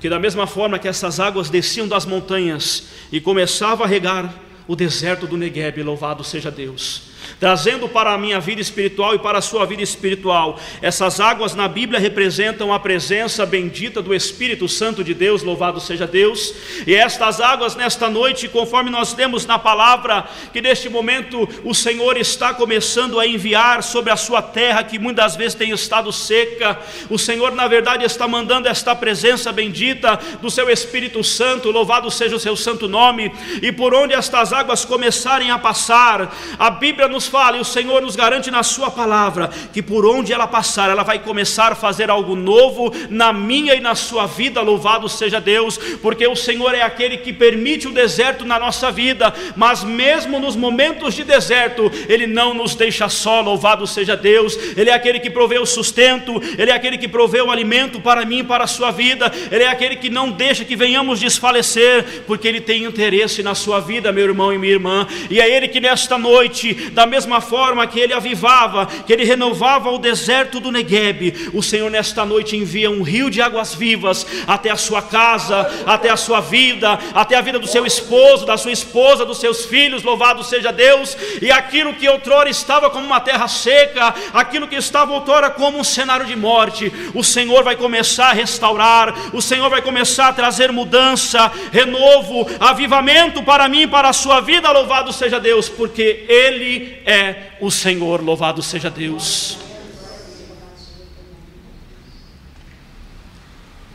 que 0.00 0.08
da 0.08 0.18
mesma 0.18 0.46
forma 0.46 0.78
que 0.78 0.88
essas 0.88 1.20
águas 1.20 1.50
desciam 1.50 1.86
das 1.86 2.04
montanhas 2.04 2.88
e 3.10 3.20
começavam 3.20 3.84
a 3.84 3.88
regar 3.88 4.34
o 4.66 4.76
deserto 4.76 5.26
do 5.26 5.36
Negueb, 5.36 5.82
louvado 5.82 6.24
seja 6.24 6.50
Deus 6.50 7.11
trazendo 7.38 7.88
para 7.88 8.12
a 8.12 8.18
minha 8.18 8.40
vida 8.40 8.60
espiritual 8.60 9.14
e 9.14 9.18
para 9.18 9.38
a 9.38 9.42
sua 9.42 9.64
vida 9.66 9.82
espiritual. 9.82 10.58
Essas 10.80 11.20
águas 11.20 11.54
na 11.54 11.68
Bíblia 11.68 12.00
representam 12.00 12.72
a 12.72 12.78
presença 12.78 13.44
bendita 13.44 14.00
do 14.00 14.14
Espírito 14.14 14.68
Santo 14.68 15.02
de 15.02 15.14
Deus, 15.14 15.42
louvado 15.42 15.80
seja 15.80 16.06
Deus. 16.06 16.54
E 16.86 16.94
estas 16.94 17.40
águas 17.40 17.74
nesta 17.74 18.08
noite, 18.08 18.48
conforme 18.48 18.90
nós 18.90 19.12
temos 19.12 19.46
na 19.46 19.58
palavra, 19.58 20.28
que 20.52 20.60
neste 20.60 20.88
momento 20.88 21.48
o 21.64 21.74
Senhor 21.74 22.16
está 22.16 22.54
começando 22.54 23.18
a 23.18 23.26
enviar 23.26 23.82
sobre 23.82 24.12
a 24.12 24.16
sua 24.16 24.42
terra 24.42 24.82
que 24.82 24.98
muitas 24.98 25.36
vezes 25.36 25.54
tem 25.54 25.70
estado 25.70 26.12
seca. 26.12 26.78
O 27.08 27.18
Senhor, 27.18 27.52
na 27.52 27.66
verdade, 27.66 28.04
está 28.04 28.26
mandando 28.26 28.68
esta 28.68 28.94
presença 28.94 29.52
bendita 29.52 30.18
do 30.40 30.50
seu 30.50 30.68
Espírito 30.70 31.22
Santo, 31.22 31.70
louvado 31.70 32.10
seja 32.10 32.36
o 32.36 32.40
seu 32.40 32.56
santo 32.56 32.88
nome. 32.88 33.32
E 33.60 33.72
por 33.72 33.94
onde 33.94 34.14
estas 34.14 34.52
águas 34.52 34.84
começarem 34.84 35.50
a 35.50 35.58
passar, 35.58 36.34
a 36.58 36.70
Bíblia 36.70 37.08
nos 37.12 37.28
fala, 37.28 37.56
e 37.56 37.60
o 37.60 37.64
Senhor 37.64 38.02
nos 38.02 38.16
garante 38.16 38.50
na 38.50 38.62
Sua 38.62 38.90
palavra, 38.90 39.50
que 39.72 39.80
por 39.80 40.04
onde 40.04 40.32
ela 40.32 40.46
passar, 40.46 40.90
ela 40.90 41.02
vai 41.02 41.18
começar 41.18 41.72
a 41.72 41.76
fazer 41.76 42.10
algo 42.10 42.34
novo 42.34 42.92
na 43.08 43.32
minha 43.32 43.74
e 43.74 43.80
na 43.80 43.94
sua 43.94 44.26
vida. 44.26 44.60
Louvado 44.60 45.08
seja 45.08 45.40
Deus, 45.40 45.76
porque 46.00 46.26
o 46.26 46.34
Senhor 46.34 46.74
é 46.74 46.82
aquele 46.82 47.18
que 47.18 47.32
permite 47.32 47.86
o 47.86 47.92
deserto 47.92 48.44
na 48.44 48.58
nossa 48.58 48.90
vida, 48.90 49.32
mas 49.54 49.84
mesmo 49.84 50.40
nos 50.40 50.56
momentos 50.56 51.14
de 51.14 51.24
deserto, 51.24 51.90
Ele 52.08 52.26
não 52.26 52.54
nos 52.54 52.74
deixa 52.74 53.08
só. 53.08 53.40
Louvado 53.40 53.86
seja 53.86 54.16
Deus, 54.16 54.56
Ele 54.76 54.90
é 54.90 54.94
aquele 54.94 55.20
que 55.20 55.30
provê 55.30 55.58
o 55.58 55.66
sustento, 55.66 56.40
Ele 56.58 56.70
é 56.70 56.74
aquele 56.74 56.98
que 56.98 57.08
provê 57.08 57.40
o 57.40 57.50
alimento 57.50 58.00
para 58.00 58.24
mim 58.24 58.38
e 58.38 58.44
para 58.44 58.64
a 58.64 58.66
sua 58.66 58.90
vida, 58.90 59.30
Ele 59.50 59.64
é 59.64 59.68
aquele 59.68 59.96
que 59.96 60.08
não 60.08 60.30
deixa 60.30 60.64
que 60.64 60.76
venhamos 60.76 61.20
desfalecer, 61.20 62.22
porque 62.26 62.48
Ele 62.48 62.60
tem 62.60 62.84
interesse 62.84 63.42
na 63.42 63.54
sua 63.54 63.80
vida, 63.80 64.12
meu 64.12 64.24
irmão 64.24 64.52
e 64.52 64.58
minha 64.58 64.72
irmã, 64.72 65.06
e 65.30 65.40
é 65.40 65.48
Ele 65.48 65.68
que 65.68 65.80
nesta 65.80 66.16
noite, 66.16 66.74
da 66.92 67.01
mesma 67.06 67.40
forma 67.40 67.86
que 67.86 68.00
Ele 68.00 68.12
avivava, 68.12 68.86
que 68.86 69.12
Ele 69.12 69.24
renovava 69.24 69.90
o 69.90 69.98
deserto 69.98 70.60
do 70.60 70.70
Negueb, 70.70 71.50
o 71.52 71.62
Senhor 71.62 71.90
nesta 71.90 72.24
noite 72.24 72.56
envia 72.56 72.90
um 72.90 73.02
rio 73.02 73.30
de 73.30 73.40
águas 73.40 73.74
vivas 73.74 74.26
até 74.46 74.70
a 74.70 74.76
sua 74.76 75.02
casa, 75.02 75.70
até 75.86 76.10
a 76.10 76.16
sua 76.16 76.40
vida, 76.40 76.98
até 77.14 77.36
a 77.36 77.40
vida 77.40 77.58
do 77.58 77.66
seu 77.66 77.84
esposo, 77.86 78.46
da 78.46 78.56
sua 78.56 78.72
esposa, 78.72 79.24
dos 79.24 79.38
seus 79.38 79.64
filhos, 79.64 80.02
louvado 80.02 80.42
seja 80.42 80.72
Deus, 80.72 81.16
e 81.40 81.50
aquilo 81.50 81.94
que 81.94 82.08
outrora 82.08 82.48
estava 82.48 82.90
como 82.90 83.06
uma 83.06 83.20
terra 83.20 83.48
seca, 83.48 84.14
aquilo 84.32 84.68
que 84.68 84.76
estava 84.76 85.12
outrora 85.12 85.50
como 85.50 85.78
um 85.78 85.84
cenário 85.84 86.26
de 86.26 86.36
morte, 86.36 86.92
o 87.14 87.22
Senhor 87.22 87.62
vai 87.62 87.76
começar 87.76 88.30
a 88.30 88.32
restaurar, 88.32 89.14
o 89.32 89.40
Senhor 89.42 89.68
vai 89.68 89.82
começar 89.82 90.28
a 90.28 90.32
trazer 90.32 90.72
mudança, 90.72 91.50
renovo, 91.70 92.48
avivamento 92.60 93.42
para 93.42 93.68
mim, 93.68 93.88
para 93.88 94.08
a 94.08 94.12
sua 94.12 94.40
vida, 94.40 94.70
louvado 94.70 95.12
seja 95.12 95.38
Deus, 95.38 95.68
porque 95.68 96.24
Ele 96.28 96.91
é 97.06 97.56
o 97.60 97.70
Senhor, 97.70 98.22
louvado 98.22 98.62
seja 98.62 98.90
Deus. 98.90 99.58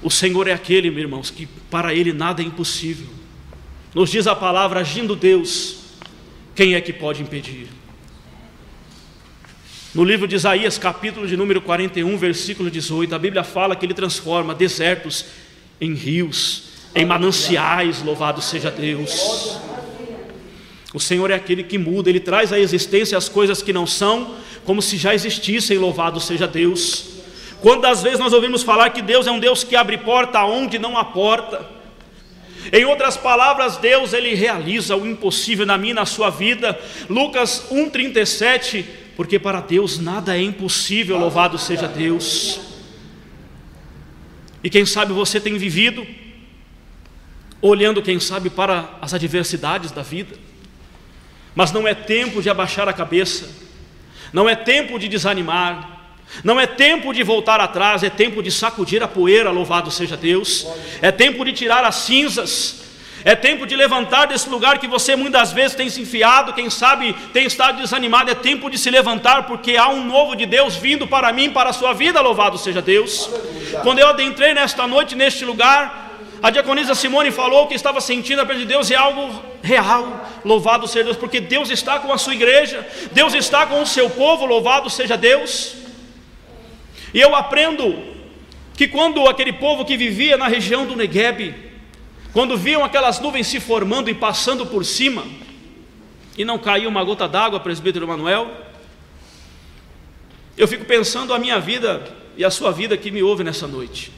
O 0.01 0.09
Senhor 0.09 0.47
é 0.47 0.53
aquele, 0.53 0.89
meus 0.89 1.01
irmãos, 1.01 1.29
que 1.29 1.47
para 1.69 1.93
Ele 1.93 2.13
nada 2.13 2.41
é 2.41 2.45
impossível. 2.45 3.07
Nos 3.93 4.09
diz 4.09 4.27
a 4.27 4.35
palavra, 4.35 4.79
agindo 4.79 5.15
Deus, 5.15 5.77
quem 6.55 6.75
é 6.75 6.81
que 6.81 6.93
pode 6.93 7.21
impedir? 7.21 7.67
No 9.93 10.03
livro 10.03 10.27
de 10.27 10.35
Isaías, 10.35 10.77
capítulo 10.77 11.27
de 11.27 11.35
número 11.35 11.59
41, 11.61 12.17
versículo 12.17 12.69
18, 12.69 13.15
a 13.15 13.19
Bíblia 13.19 13.43
fala 13.43 13.75
que 13.75 13.85
Ele 13.85 13.93
transforma 13.93 14.53
desertos 14.53 15.25
em 15.81 15.93
rios, 15.93 16.69
em 16.93 17.05
mananciais, 17.05 18.03
louvado 18.03 18.41
seja 18.41 18.69
Deus. 18.69 19.57
O 20.93 20.99
Senhor 20.99 21.29
é 21.31 21.35
aquele 21.35 21.63
que 21.63 21.77
muda, 21.77 22.09
Ele 22.09 22.19
traz 22.19 22.53
à 22.53 22.59
existência 22.59 23.17
as 23.17 23.27
coisas 23.27 23.61
que 23.61 23.73
não 23.73 23.85
são, 23.85 24.35
como 24.65 24.81
se 24.81 24.97
já 24.97 25.13
existissem, 25.13 25.77
louvado 25.77 26.19
seja 26.19 26.47
Deus. 26.47 27.17
Quantas 27.61 28.03
vezes 28.03 28.19
nós 28.19 28.33
ouvimos 28.33 28.63
falar 28.63 28.91
que 28.91 29.01
Deus 29.01 29.27
é 29.27 29.31
um 29.31 29.39
Deus 29.39 29.63
que 29.63 29.75
abre 29.75 29.97
porta 29.97 30.43
onde 30.43 30.77
não 30.77 30.97
há 30.97 31.03
porta? 31.03 31.77
Em 32.71 32.85
outras 32.85 33.17
palavras, 33.17 33.77
Deus 33.77 34.13
ele 34.13 34.33
realiza 34.33 34.95
o 34.95 35.07
impossível 35.07 35.65
na 35.65 35.77
minha 35.77 35.91
e 35.91 35.95
na 35.95 36.05
sua 36.05 36.29
vida. 36.29 36.77
Lucas 37.09 37.65
1:37, 37.71 38.85
porque 39.15 39.39
para 39.39 39.61
Deus 39.61 39.99
nada 39.99 40.37
é 40.37 40.41
impossível, 40.41 41.17
louvado 41.17 41.57
seja 41.57 41.87
Deus. 41.87 42.59
E 44.63 44.69
quem 44.69 44.85
sabe 44.85 45.13
você 45.13 45.39
tem 45.39 45.57
vivido 45.57 46.05
olhando, 47.61 48.01
quem 48.01 48.19
sabe, 48.19 48.49
para 48.49 48.97
as 49.01 49.13
adversidades 49.13 49.91
da 49.91 50.01
vida. 50.01 50.37
Mas 51.57 51.71
não 51.71 51.87
é 51.87 51.95
tempo 51.95 52.39
de 52.39 52.51
abaixar 52.51 52.87
a 52.87 52.93
cabeça. 52.93 53.49
Não 54.31 54.47
é 54.47 54.55
tempo 54.55 54.99
de 54.99 55.07
desanimar. 55.07 56.03
Não 56.43 56.59
é 56.59 56.67
tempo 56.67 57.11
de 57.11 57.23
voltar 57.23 57.59
atrás, 57.59 58.03
é 58.03 58.11
tempo 58.11 58.43
de 58.43 58.51
sacudir 58.51 59.01
a 59.01 59.07
poeira, 59.07 59.49
louvado 59.49 59.89
seja 59.89 60.15
Deus. 60.15 60.67
É 61.01 61.11
tempo 61.11 61.43
de 61.43 61.51
tirar 61.51 61.83
as 61.83 61.95
cinzas. 61.95 62.83
É 63.25 63.33
tempo 63.33 63.65
de 63.65 63.75
levantar 63.75 64.27
desse 64.27 64.47
lugar 64.47 64.77
que 64.77 64.87
você 64.87 65.15
muitas 65.15 65.51
vezes 65.51 65.75
tem 65.75 65.89
se 65.89 65.99
enfiado, 65.99 66.53
quem 66.53 66.69
sabe 66.69 67.15
tem 67.33 67.47
estado 67.47 67.81
desanimado. 67.81 68.29
É 68.29 68.35
tempo 68.35 68.69
de 68.69 68.77
se 68.77 68.91
levantar, 68.91 69.47
porque 69.47 69.75
há 69.77 69.89
um 69.89 70.05
novo 70.05 70.35
de 70.35 70.45
Deus 70.45 70.75
vindo 70.75 71.07
para 71.07 71.33
mim, 71.33 71.49
para 71.49 71.71
a 71.71 71.73
sua 71.73 71.91
vida, 71.91 72.21
louvado 72.21 72.59
seja 72.59 72.83
Deus. 72.83 73.31
Quando 73.81 73.97
eu 73.97 74.09
adentrei 74.09 74.53
nesta 74.53 74.85
noite, 74.85 75.15
neste 75.15 75.43
lugar, 75.43 76.06
a 76.41 76.49
diaconisa 76.49 76.93
Simone 76.93 77.31
falou 77.31 77.67
que 77.67 77.73
estava 77.73 77.99
sentindo 77.99 78.41
a 78.41 78.45
presença 78.45 78.67
de 78.67 78.73
Deus 78.73 78.89
e 78.89 78.93
é 78.93 78.97
algo 78.97 79.41
real. 79.63 80.29
Louvado 80.45 80.87
seja 80.87 81.05
Deus, 81.05 81.17
porque 81.17 81.39
Deus 81.39 81.69
está 81.69 81.99
com 81.99 82.13
a 82.13 82.17
sua 82.17 82.33
igreja, 82.33 82.87
Deus 83.11 83.33
está 83.33 83.65
com 83.65 83.81
o 83.81 83.87
seu 83.87 84.09
povo, 84.09 84.45
louvado 84.45 84.89
seja 84.89 85.17
Deus. 85.17 85.75
E 87.13 87.19
eu 87.19 87.35
aprendo 87.35 88.15
que 88.75 88.87
quando 88.87 89.27
aquele 89.27 89.53
povo 89.53 89.83
que 89.83 89.97
vivia 89.97 90.37
na 90.37 90.47
região 90.47 90.85
do 90.85 90.95
Negueb, 90.95 91.55
quando 92.31 92.55
viam 92.55 92.83
aquelas 92.83 93.19
nuvens 93.19 93.47
se 93.47 93.59
formando 93.59 94.09
e 94.09 94.13
passando 94.13 94.65
por 94.65 94.85
cima, 94.85 95.25
e 96.37 96.45
não 96.45 96.59
caiu 96.59 96.87
uma 96.87 97.03
gota 97.03 97.27
d'água, 97.27 97.59
presbítero 97.59 98.07
Manuel, 98.07 98.51
eu 100.55 100.67
fico 100.67 100.85
pensando 100.85 101.33
a 101.33 101.39
minha 101.39 101.59
vida 101.59 102.15
e 102.35 102.45
a 102.45 102.51
sua 102.51 102.71
vida 102.71 102.95
que 102.95 103.09
me 103.09 103.23
ouve 103.23 103.43
nessa 103.43 103.67
noite. 103.67 104.11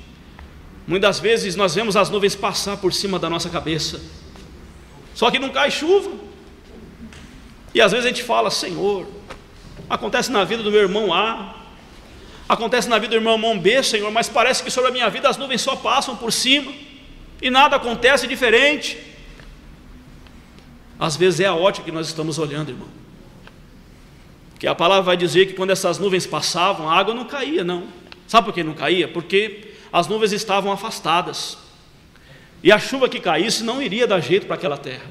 Muitas 0.90 1.22
vezes 1.22 1.56
nós 1.56 1.74
vemos 1.74 1.96
as 1.96 2.10
nuvens 2.10 2.36
passar 2.36 2.76
por 2.76 2.92
cima 2.92 3.18
da 3.18 3.30
nossa 3.30 3.50
cabeça, 3.50 4.02
só 5.16 5.32
que 5.32 5.40
não 5.40 5.50
cai 5.50 5.72
chuva. 5.72 6.12
E 7.74 7.80
às 7.80 7.94
vezes 7.94 8.06
a 8.06 8.10
gente 8.10 8.24
fala, 8.24 8.52
Senhor, 8.52 9.08
acontece 9.90 10.30
na 10.32 10.44
vida 10.44 10.62
do 10.62 10.72
meu 10.72 10.82
irmão 10.82 11.14
A, 11.14 11.60
Acontece 12.50 12.90
na 12.90 12.98
vida 12.98 13.12
do 13.12 13.16
irmão 13.18 13.60
B, 13.60 13.84
Senhor, 13.84 14.12
mas 14.12 14.28
parece 14.28 14.64
que 14.64 14.72
sobre 14.72 14.90
a 14.90 14.92
minha 14.92 15.08
vida 15.08 15.30
as 15.30 15.38
nuvens 15.38 15.62
só 15.62 15.76
passam 15.76 16.16
por 16.16 16.34
cima 16.34 16.74
e 17.40 17.52
nada 17.52 17.76
acontece 17.76 18.26
diferente. 18.26 18.98
Às 21.00 21.16
vezes 21.16 21.42
é 21.42 21.46
a 21.46 21.54
ótica 21.54 21.86
que 21.86 21.92
nós 21.92 22.08
estamos 22.08 22.40
olhando, 22.40 22.70
irmão. 22.70 22.88
Que 24.58 24.66
a 24.66 24.74
palavra 24.74 25.04
vai 25.04 25.16
dizer 25.16 25.46
que 25.46 25.54
quando 25.54 25.70
essas 25.70 26.00
nuvens 26.00 26.26
passavam, 26.26 26.90
a 26.90 26.98
água 26.98 27.14
não 27.14 27.24
caía, 27.24 27.64
não. 27.64 27.84
Sabe 28.28 28.46
por 28.46 28.54
que 28.54 28.64
não 28.64 28.74
caía? 28.74 29.08
Porque 29.08 29.69
as 29.92 30.08
nuvens 30.08 30.32
estavam 30.32 30.72
afastadas. 30.72 31.58
E 32.64 32.72
a 32.72 32.80
chuva 32.80 33.08
que 33.08 33.20
caísse 33.20 33.64
não 33.64 33.82
iria 33.82 34.06
dar 34.06 34.20
jeito 34.20 34.46
para 34.46 34.56
aquela 34.56 34.78
terra. 34.78 35.06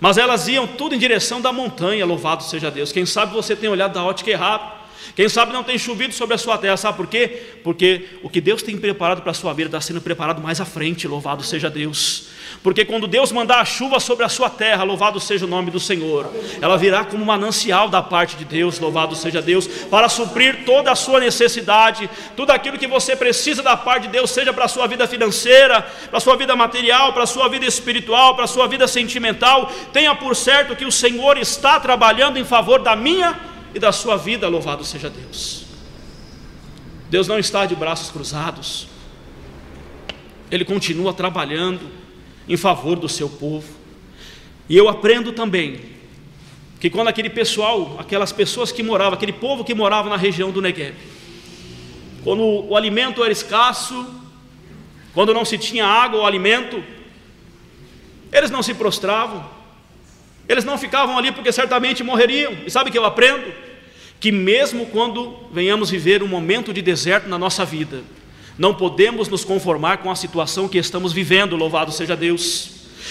Mas 0.00 0.18
elas 0.18 0.48
iam 0.48 0.66
tudo 0.66 0.94
em 0.94 0.98
direção 0.98 1.40
da 1.40 1.52
montanha, 1.52 2.04
louvado 2.04 2.42
seja 2.42 2.70
Deus. 2.70 2.92
Quem 2.92 3.06
sabe 3.06 3.32
você 3.32 3.56
tem 3.56 3.70
olhado 3.70 3.94
da 3.94 4.04
ótica 4.04 4.30
errada. 4.30 4.73
Quem 5.14 5.28
sabe 5.28 5.52
não 5.52 5.62
tem 5.62 5.78
chovido 5.78 6.12
sobre 6.12 6.34
a 6.34 6.38
sua 6.38 6.58
terra, 6.58 6.76
sabe 6.76 6.96
por 6.96 7.06
quê? 7.06 7.42
Porque 7.62 8.06
o 8.22 8.30
que 8.30 8.40
Deus 8.40 8.62
tem 8.62 8.76
preparado 8.76 9.22
para 9.22 9.30
a 9.30 9.34
sua 9.34 9.52
vida 9.52 9.68
está 9.68 9.80
sendo 9.80 10.00
preparado 10.00 10.42
mais 10.42 10.60
à 10.60 10.64
frente, 10.64 11.06
louvado 11.06 11.42
seja 11.42 11.70
Deus. 11.70 12.28
Porque 12.62 12.84
quando 12.84 13.06
Deus 13.06 13.30
mandar 13.30 13.60
a 13.60 13.64
chuva 13.64 14.00
sobre 14.00 14.24
a 14.24 14.28
sua 14.28 14.48
terra, 14.48 14.82
louvado 14.84 15.20
seja 15.20 15.44
o 15.44 15.48
nome 15.48 15.70
do 15.70 15.78
Senhor, 15.78 16.30
ela 16.60 16.76
virá 16.76 17.04
como 17.04 17.24
manancial 17.24 17.88
da 17.88 18.02
parte 18.02 18.36
de 18.36 18.44
Deus, 18.44 18.78
louvado 18.78 19.14
seja 19.14 19.42
Deus, 19.42 19.66
para 19.66 20.08
suprir 20.08 20.64
toda 20.64 20.90
a 20.90 20.96
sua 20.96 21.20
necessidade, 21.20 22.08
tudo 22.36 22.50
aquilo 22.50 22.78
que 22.78 22.86
você 22.86 23.14
precisa 23.14 23.62
da 23.62 23.76
parte 23.76 24.04
de 24.04 24.08
Deus, 24.08 24.30
seja 24.30 24.52
para 24.52 24.64
a 24.64 24.68
sua 24.68 24.86
vida 24.86 25.06
financeira, 25.06 25.82
para 26.08 26.18
a 26.18 26.20
sua 26.20 26.36
vida 26.36 26.56
material, 26.56 27.12
para 27.12 27.24
a 27.24 27.26
sua 27.26 27.48
vida 27.48 27.66
espiritual, 27.66 28.34
para 28.34 28.44
a 28.44 28.48
sua 28.48 28.66
vida 28.66 28.88
sentimental. 28.88 29.70
Tenha 29.92 30.14
por 30.14 30.34
certo 30.34 30.76
que 30.76 30.84
o 30.84 30.92
Senhor 30.92 31.38
está 31.38 31.78
trabalhando 31.78 32.38
em 32.38 32.44
favor 32.44 32.82
da 32.82 32.96
minha 32.96 33.53
e 33.74 33.78
da 33.78 33.90
sua 33.90 34.16
vida, 34.16 34.48
louvado 34.48 34.84
seja 34.84 35.10
Deus. 35.10 35.64
Deus 37.10 37.26
não 37.26 37.38
está 37.38 37.66
de 37.66 37.74
braços 37.74 38.10
cruzados, 38.10 38.86
Ele 40.50 40.64
continua 40.64 41.12
trabalhando 41.12 41.90
em 42.48 42.56
favor 42.56 42.98
do 42.98 43.08
seu 43.08 43.28
povo. 43.28 43.72
E 44.68 44.76
eu 44.76 44.88
aprendo 44.88 45.32
também 45.32 45.80
que 46.80 46.88
quando 46.88 47.08
aquele 47.08 47.30
pessoal, 47.30 47.96
aquelas 47.98 48.32
pessoas 48.32 48.70
que 48.70 48.82
moravam, 48.82 49.14
aquele 49.14 49.32
povo 49.32 49.64
que 49.64 49.74
morava 49.74 50.08
na 50.08 50.16
região 50.16 50.50
do 50.50 50.62
Negev, 50.62 50.94
quando 52.22 52.42
o 52.42 52.76
alimento 52.76 53.22
era 53.22 53.32
escasso, 53.32 54.06
quando 55.12 55.34
não 55.34 55.44
se 55.44 55.58
tinha 55.58 55.86
água 55.86 56.20
ou 56.20 56.26
alimento, 56.26 56.82
eles 58.32 58.50
não 58.50 58.62
se 58.62 58.74
prostravam, 58.74 59.48
eles 60.48 60.64
não 60.64 60.76
ficavam 60.76 61.16
ali 61.16 61.32
porque 61.32 61.52
certamente 61.52 62.02
morreriam. 62.02 62.52
E 62.66 62.70
sabe 62.70 62.90
o 62.90 62.92
que 62.92 62.98
eu 62.98 63.04
aprendo? 63.04 63.52
Que 64.20 64.30
mesmo 64.30 64.86
quando 64.86 65.36
venhamos 65.52 65.90
viver 65.90 66.22
um 66.22 66.28
momento 66.28 66.72
de 66.72 66.82
deserto 66.82 67.28
na 67.28 67.38
nossa 67.38 67.64
vida, 67.64 68.02
não 68.58 68.74
podemos 68.74 69.28
nos 69.28 69.44
conformar 69.44 69.98
com 69.98 70.10
a 70.10 70.16
situação 70.16 70.68
que 70.68 70.78
estamos 70.78 71.12
vivendo, 71.12 71.56
louvado 71.56 71.90
seja 71.90 72.16
Deus. 72.16 72.70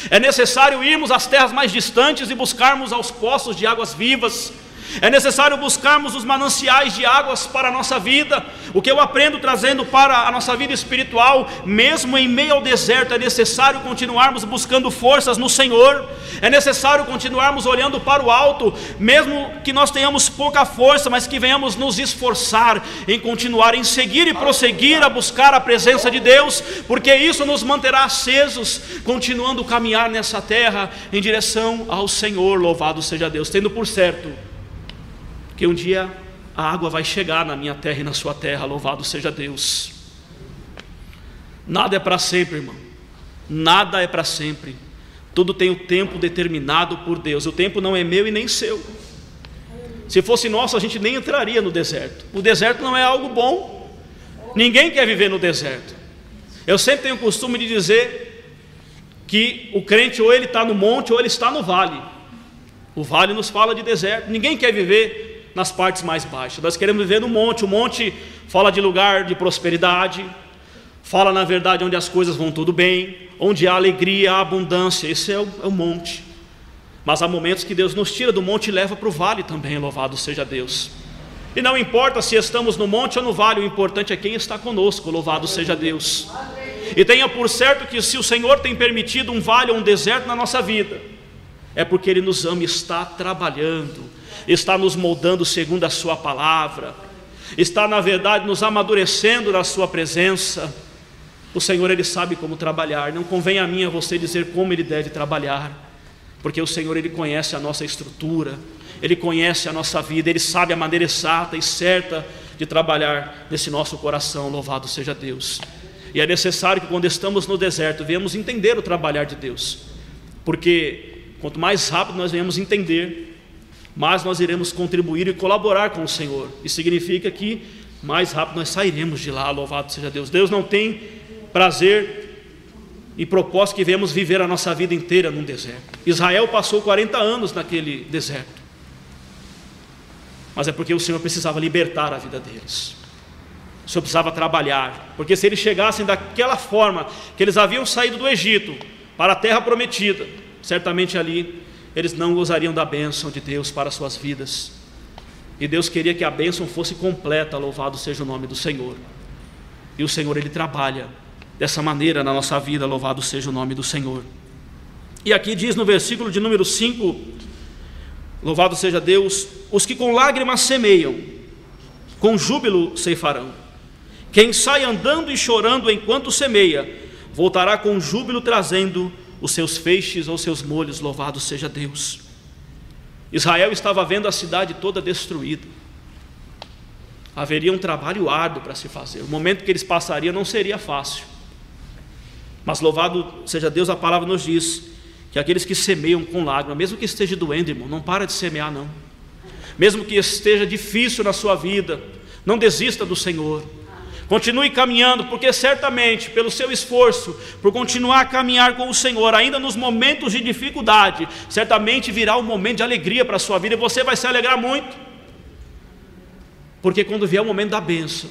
É 0.09 0.19
necessário 0.19 0.84
irmos 0.84 1.11
às 1.11 1.27
terras 1.27 1.51
mais 1.51 1.71
distantes 1.71 2.29
e 2.29 2.36
buscarmos 2.36 2.93
aos 2.93 3.11
poços 3.11 3.55
de 3.55 3.65
águas 3.65 3.93
vivas. 3.93 4.53
É 5.01 5.09
necessário 5.09 5.57
buscarmos 5.57 6.15
os 6.15 6.23
mananciais 6.23 6.95
de 6.95 7.05
águas 7.05 7.47
para 7.47 7.69
a 7.69 7.71
nossa 7.71 7.99
vida. 7.99 8.45
O 8.73 8.81
que 8.81 8.91
eu 8.91 8.99
aprendo 8.99 9.39
trazendo 9.39 9.86
para 9.86 10.27
a 10.27 10.31
nossa 10.31 10.55
vida 10.55 10.73
espiritual, 10.73 11.47
mesmo 11.65 12.17
em 12.17 12.27
meio 12.27 12.53
ao 12.53 12.61
deserto, 12.61 13.13
é 13.13 13.17
necessário 13.17 13.81
continuarmos 13.81 14.43
buscando 14.43 14.89
forças 14.91 15.38
no 15.38 15.49
Senhor. 15.49 16.09
É 16.41 16.49
necessário 16.49 17.05
continuarmos 17.05 17.65
olhando 17.65 17.99
para 17.99 18.23
o 18.23 18.31
alto, 18.31 18.73
mesmo 18.99 19.51
que 19.63 19.73
nós 19.73 19.91
tenhamos 19.91 20.29
pouca 20.29 20.65
força, 20.65 21.09
mas 21.09 21.27
que 21.27 21.39
venhamos 21.39 21.75
nos 21.75 21.99
esforçar 21.99 22.84
em 23.07 23.19
continuar, 23.19 23.75
em 23.75 23.84
seguir 23.84 24.27
e 24.27 24.34
prosseguir 24.34 25.03
a 25.03 25.09
buscar 25.09 25.53
a 25.53 25.59
presença 25.59 26.09
de 26.09 26.19
Deus, 26.19 26.61
porque 26.88 27.13
isso 27.13 27.45
nos 27.45 27.63
manterá 27.63 28.03
acesos, 28.03 28.81
continuando 29.03 29.63
caminhar 29.63 30.09
nessa 30.09 30.41
terra 30.41 30.89
em 31.11 31.21
direção 31.21 31.86
ao 31.89 32.07
Senhor. 32.07 32.59
Louvado 32.59 33.01
seja 33.01 33.29
Deus, 33.29 33.49
tendo 33.49 33.69
por 33.69 33.88
certo 33.88 34.52
que 35.64 35.68
um 35.68 35.74
dia 35.74 36.11
a 36.57 36.74
água 36.74 36.89
vai 36.89 37.05
chegar 37.05 37.45
na 37.45 37.55
minha 37.55 37.74
terra 37.74 38.01
e 38.01 38.03
na 38.03 38.11
sua 38.11 38.34
terra, 38.34 38.66
louvado 38.66 39.01
seja 39.01 39.32
Deus. 39.32 39.93
Nada 41.66 41.95
é 41.95 41.99
para 41.99 42.18
sempre, 42.18 42.57
irmão. 42.57 42.76
Nada 43.49 44.01
é 44.01 44.05
para 44.05 44.26
sempre. 44.26 44.76
Tudo 45.34 45.53
tem 45.53 45.70
o 45.70 45.76
tempo 45.88 46.18
determinado 46.18 46.97
por 46.97 47.18
Deus. 47.18 47.45
O 47.45 47.51
tempo 47.53 47.80
não 47.80 47.95
é 47.95 48.03
meu 48.03 48.28
e 48.28 48.32
nem 48.32 48.45
seu. 48.45 48.84
Se 50.09 50.22
fosse 50.22 50.49
nosso, 50.49 50.76
a 50.76 50.82
gente 50.82 50.99
nem 50.99 51.16
entraria 51.16 51.61
no 51.61 51.72
deserto. 51.72 52.26
O 52.34 52.41
deserto 52.41 52.84
não 52.84 52.97
é 52.97 53.03
algo 53.03 53.30
bom. 53.30 53.89
Ninguém 54.57 54.91
quer 54.91 55.07
viver 55.07 55.30
no 55.30 55.39
deserto. 55.39 55.95
Eu 56.68 56.78
sempre 56.78 57.03
tenho 57.03 57.16
o 57.16 57.20
costume 57.20 57.57
de 57.57 57.70
dizer 57.70 58.53
que 59.26 59.70
o 59.74 59.82
crente 59.82 60.22
ou 60.22 60.34
ele 60.34 60.43
está 60.43 60.66
no 60.66 60.76
monte 60.76 61.14
ou 61.14 61.20
ele 61.20 61.30
está 61.30 61.49
no 61.49 61.64
vale. 61.64 62.01
O 62.93 63.01
vale 63.01 63.32
nos 63.32 63.49
fala 63.49 63.74
de 63.74 63.82
deserto. 63.82 64.30
Ninguém 64.30 64.57
quer 64.57 64.74
viver 64.74 65.32
nas 65.55 65.71
partes 65.71 66.01
mais 66.01 66.25
baixas. 66.25 66.63
Nós 66.63 66.77
queremos 66.77 67.01
viver 67.01 67.21
no 67.21 67.27
monte. 67.27 67.63
O 67.63 67.67
monte 67.67 68.13
fala 68.47 68.71
de 68.71 68.81
lugar 68.81 69.25
de 69.25 69.35
prosperidade, 69.35 70.25
fala 71.03 71.31
na 71.31 71.43
verdade 71.43 71.83
onde 71.83 71.95
as 71.95 72.09
coisas 72.09 72.35
vão 72.35 72.51
tudo 72.51 72.73
bem, 72.73 73.29
onde 73.39 73.67
há 73.67 73.73
alegria, 73.73 74.33
há 74.33 74.41
abundância. 74.41 75.07
Esse 75.07 75.31
é 75.31 75.39
o, 75.39 75.47
é 75.63 75.67
o 75.67 75.71
monte. 75.71 76.23
Mas 77.05 77.21
há 77.21 77.27
momentos 77.27 77.63
que 77.63 77.75
Deus 77.75 77.93
nos 77.93 78.11
tira 78.13 78.31
do 78.31 78.41
monte 78.41 78.67
e 78.67 78.71
leva 78.71 78.95
para 78.95 79.07
o 79.07 79.11
vale 79.11 79.43
também, 79.43 79.77
louvado 79.77 80.15
seja 80.15 80.45
Deus. 80.45 80.89
E 81.55 81.61
não 81.61 81.77
importa 81.77 82.21
se 82.21 82.35
estamos 82.35 82.77
no 82.77 82.87
monte 82.87 83.19
ou 83.19 83.25
no 83.25 83.33
vale, 83.33 83.59
o 83.59 83.65
importante 83.65 84.11
é 84.11 84.17
quem 84.17 84.33
está 84.33 84.57
conosco, 84.57 85.11
louvado 85.11 85.47
seja 85.47 85.75
Deus. 85.75 86.27
E 86.95 87.05
tenha 87.05 87.27
por 87.27 87.49
certo 87.49 87.87
que 87.87 88.01
se 88.01 88.17
o 88.17 88.23
Senhor 88.23 88.59
tem 88.59 88.75
permitido 88.75 89.31
um 89.31 89.39
vale 89.39 89.71
ou 89.71 89.77
um 89.77 89.81
deserto 89.81 90.27
na 90.27 90.35
nossa 90.35 90.61
vida, 90.61 90.99
é 91.75 91.83
porque 91.83 92.09
Ele 92.09 92.21
nos 92.21 92.45
ama 92.45 92.61
e 92.61 92.65
está 92.65 93.05
trabalhando, 93.05 94.03
está 94.47 94.77
nos 94.77 94.95
moldando 94.95 95.45
segundo 95.45 95.84
a 95.84 95.89
Sua 95.89 96.15
palavra, 96.15 96.95
está, 97.57 97.88
na 97.88 98.01
verdade, 98.01 98.45
nos 98.45 98.63
amadurecendo 98.63 99.51
na 99.51 99.63
Sua 99.63 99.88
presença. 99.88 100.73
O 101.53 101.61
Senhor, 101.61 101.91
Ele 101.91 102.03
sabe 102.03 102.36
como 102.36 102.57
trabalhar, 102.57 103.13
não 103.13 103.23
convém 103.23 103.59
a 103.59 103.67
mim 103.67 103.86
a 103.86 103.89
você 103.89 104.17
dizer 104.17 104.51
como 104.53 104.73
Ele 104.73 104.84
deve 104.84 105.09
trabalhar, 105.09 105.71
porque 106.41 106.61
o 106.61 106.67
Senhor, 106.67 106.97
Ele 106.97 107.09
conhece 107.09 107.55
a 107.55 107.59
nossa 107.59 107.86
estrutura, 107.86 108.57
Ele 109.01 109.15
conhece 109.15 109.69
a 109.69 109.73
nossa 109.73 110.01
vida, 110.01 110.29
Ele 110.29 110.39
sabe 110.39 110.73
a 110.73 110.75
maneira 110.75 111.05
exata 111.05 111.55
e 111.55 111.61
certa 111.61 112.25
de 112.57 112.65
trabalhar 112.65 113.47
nesse 113.49 113.69
nosso 113.69 113.97
coração, 113.97 114.49
louvado 114.49 114.88
seja 114.88 115.13
Deus. 115.13 115.61
E 116.13 116.21
é 116.21 116.27
necessário 116.27 116.81
que 116.81 116.88
quando 116.88 117.05
estamos 117.05 117.47
no 117.47 117.57
deserto, 117.57 118.03
venhamos 118.03 118.36
entender 118.36 118.77
o 118.77 118.81
trabalhar 118.81 119.23
de 119.23 119.36
Deus, 119.36 119.79
porque 120.45 121.34
quanto 121.41 121.59
mais 121.59 121.89
rápido 121.89 122.17
nós 122.17 122.31
venhamos 122.31 122.57
entender, 122.57 123.32
mais 123.95 124.23
nós 124.23 124.39
iremos 124.39 124.71
contribuir 124.71 125.27
e 125.27 125.33
colaborar 125.33 125.91
com 125.91 126.03
o 126.03 126.07
Senhor. 126.07 126.49
Isso 126.63 126.75
significa 126.75 127.29
que 127.29 127.61
mais 128.01 128.31
rápido 128.31 128.57
nós 128.57 128.69
sairemos 128.69 129.19
de 129.19 129.31
lá, 129.31 129.49
louvado 129.51 129.91
seja 129.91 130.09
Deus. 130.09 130.29
Deus 130.29 130.49
não 130.49 130.63
tem 130.63 131.01
prazer 131.51 132.23
e 133.17 133.25
propósito 133.25 133.75
que 133.75 133.83
venhamos 133.83 134.11
viver 134.11 134.41
a 134.41 134.47
nossa 134.47 134.73
vida 134.73 134.93
inteira 134.93 135.29
num 135.29 135.43
deserto. 135.43 135.99
Israel 136.05 136.47
passou 136.47 136.81
40 136.81 137.17
anos 137.17 137.53
naquele 137.53 138.05
deserto. 138.05 138.61
Mas 140.55 140.67
é 140.67 140.71
porque 140.71 140.93
o 140.93 140.99
Senhor 140.99 141.19
precisava 141.19 141.59
libertar 141.59 142.13
a 142.13 142.17
vida 142.17 142.39
deles. 142.39 142.95
O 143.85 143.89
Senhor 143.89 144.01
precisava 144.01 144.31
trabalhar, 144.31 145.13
porque 145.15 145.35
se 145.35 145.45
eles 145.45 145.59
chegassem 145.59 146.05
daquela 146.05 146.55
forma 146.55 147.07
que 147.37 147.43
eles 147.43 147.57
haviam 147.57 147.85
saído 147.85 148.17
do 148.17 148.27
Egito 148.27 148.75
para 149.17 149.33
a 149.33 149.35
terra 149.35 149.61
prometida, 149.61 150.25
certamente 150.61 151.17
ali 151.17 151.61
eles 151.95 152.13
não 152.13 152.33
gozariam 152.33 152.73
da 152.73 152.85
bênção 152.85 153.29
de 153.29 153.39
Deus 153.39 153.69
para 153.69 153.89
as 153.89 153.95
suas 153.95 154.15
vidas. 154.15 154.71
E 155.59 155.67
Deus 155.67 155.87
queria 155.87 156.13
que 156.13 156.23
a 156.23 156.31
bênção 156.31 156.67
fosse 156.67 156.95
completa, 156.95 157.57
louvado 157.57 157.97
seja 157.97 158.23
o 158.23 158.25
nome 158.25 158.47
do 158.47 158.55
Senhor. 158.55 158.95
E 159.97 160.03
o 160.03 160.09
Senhor, 160.09 160.35
Ele 160.35 160.49
trabalha 160.49 161.07
dessa 161.59 161.81
maneira 161.81 162.23
na 162.23 162.33
nossa 162.33 162.59
vida, 162.59 162.85
louvado 162.85 163.21
seja 163.21 163.49
o 163.49 163.53
nome 163.53 163.75
do 163.75 163.83
Senhor. 163.83 164.23
E 165.23 165.31
aqui 165.31 165.55
diz 165.55 165.75
no 165.75 165.85
versículo 165.85 166.31
de 166.31 166.39
número 166.39 166.65
5, 166.65 167.15
louvado 168.41 168.75
seja 168.75 168.99
Deus, 168.99 169.47
os 169.71 169.85
que 169.85 169.95
com 169.95 170.11
lágrimas 170.11 170.61
semeiam, 170.61 171.15
com 172.19 172.37
júbilo 172.37 172.97
ceifarão. 172.97 173.51
Quem 174.31 174.51
sai 174.51 174.83
andando 174.83 175.31
e 175.31 175.37
chorando 175.37 175.91
enquanto 175.91 176.31
semeia, 176.31 177.01
voltará 177.33 177.77
com 177.77 177.99
júbilo 177.99 178.41
trazendo 178.41 179.11
os 179.43 179.51
seus 179.51 179.75
feixes 179.75 180.29
ou 180.29 180.37
seus 180.37 180.63
molhos, 180.63 181.01
louvado 181.01 181.37
seja 181.37 181.67
Deus. 181.67 182.21
Israel 183.29 183.73
estava 183.73 184.05
vendo 184.05 184.25
a 184.25 184.31
cidade 184.31 184.75
toda 184.75 185.01
destruída. 185.01 185.67
Haveria 187.35 187.73
um 187.73 187.77
trabalho 187.77 188.29
árduo 188.29 188.63
para 188.63 188.73
se 188.73 188.87
fazer. 188.87 189.19
O 189.19 189.27
momento 189.27 189.65
que 189.65 189.69
eles 189.69 189.83
passariam 189.83 190.33
não 190.33 190.45
seria 190.45 190.77
fácil. 190.77 191.25
Mas 192.63 192.79
louvado 192.79 193.43
seja 193.45 193.69
Deus, 193.69 193.89
a 193.89 193.97
palavra 193.97 194.25
nos 194.25 194.43
diz 194.43 194.83
que 195.29 195.37
aqueles 195.37 195.65
que 195.65 195.75
semeiam 195.75 196.23
com 196.23 196.45
lágrimas, 196.45 196.77
mesmo 196.77 196.97
que 196.97 197.03
esteja 197.03 197.35
doendo, 197.35 197.69
irmão, 197.69 197.89
não 197.89 198.01
para 198.01 198.25
de 198.25 198.31
semear, 198.31 198.71
não. 198.71 198.89
Mesmo 199.77 200.05
que 200.05 200.15
esteja 200.15 200.65
difícil 200.65 201.21
na 201.21 201.33
sua 201.33 201.53
vida, 201.53 202.01
não 202.45 202.57
desista 202.57 203.05
do 203.05 203.15
Senhor. 203.15 203.61
Continue 204.34 204.71
caminhando, 204.71 205.25
porque 205.25 205.53
certamente, 205.53 206.31
pelo 206.31 206.49
seu 206.49 206.71
esforço, 206.71 207.39
por 207.61 207.71
continuar 207.71 208.21
a 208.21 208.25
caminhar 208.25 208.75
com 208.75 208.89
o 208.89 208.93
Senhor, 208.93 209.31
ainda 209.36 209.59
nos 209.59 209.75
momentos 209.75 210.31
de 210.31 210.41
dificuldade, 210.41 211.27
certamente 211.47 212.11
virá 212.11 212.36
um 212.36 212.41
momento 212.41 212.77
de 212.77 212.81
alegria 212.81 213.23
para 213.23 213.36
a 213.36 213.39
sua 213.39 213.59
vida 213.59 213.75
e 213.75 213.77
você 213.77 214.03
vai 214.03 214.17
se 214.17 214.25
alegrar 214.25 214.57
muito. 214.57 214.97
Porque 216.81 217.03
quando 217.03 217.27
vier 217.27 217.43
o 217.43 217.45
momento 217.45 217.69
da 217.69 217.79
bênção, 217.79 218.27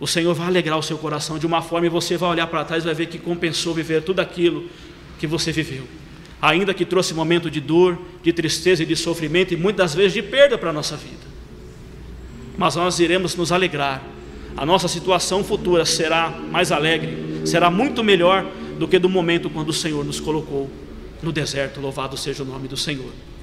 o 0.00 0.06
Senhor 0.08 0.34
vai 0.34 0.48
alegrar 0.48 0.76
o 0.76 0.82
seu 0.82 0.98
coração 0.98 1.38
de 1.38 1.46
uma 1.46 1.62
forma 1.62 1.86
e 1.86 1.88
você 1.88 2.16
vai 2.16 2.30
olhar 2.30 2.48
para 2.48 2.64
trás 2.64 2.82
e 2.82 2.86
vai 2.86 2.94
ver 2.96 3.06
que 3.06 3.20
compensou 3.20 3.72
viver 3.72 4.02
tudo 4.02 4.18
aquilo 4.18 4.68
que 5.16 5.28
você 5.28 5.52
viveu. 5.52 5.86
Ainda 6.40 6.74
que 6.74 6.84
trouxe 6.84 7.14
momento 7.14 7.48
de 7.48 7.60
dor, 7.60 7.96
de 8.20 8.32
tristeza 8.32 8.82
e 8.82 8.86
de 8.86 8.96
sofrimento 8.96 9.54
e 9.54 9.56
muitas 9.56 9.94
vezes 9.94 10.12
de 10.12 10.22
perda 10.22 10.58
para 10.58 10.70
a 10.70 10.72
nossa 10.72 10.96
vida. 10.96 11.22
Mas 12.58 12.74
nós 12.74 12.98
iremos 12.98 13.36
nos 13.36 13.52
alegrar 13.52 14.02
a 14.56 14.66
nossa 14.66 14.88
situação 14.88 15.42
futura 15.42 15.84
será 15.84 16.30
mais 16.30 16.70
alegre, 16.70 17.42
será 17.44 17.70
muito 17.70 18.04
melhor 18.04 18.46
do 18.78 18.86
que 18.88 18.98
do 18.98 19.08
momento 19.08 19.48
quando 19.50 19.70
o 19.70 19.72
Senhor 19.72 20.04
nos 20.04 20.20
colocou 20.20 20.70
no 21.22 21.32
deserto. 21.32 21.80
Louvado 21.80 22.16
seja 22.16 22.42
o 22.42 22.46
nome 22.46 22.68
do 22.68 22.76
Senhor. 22.76 23.10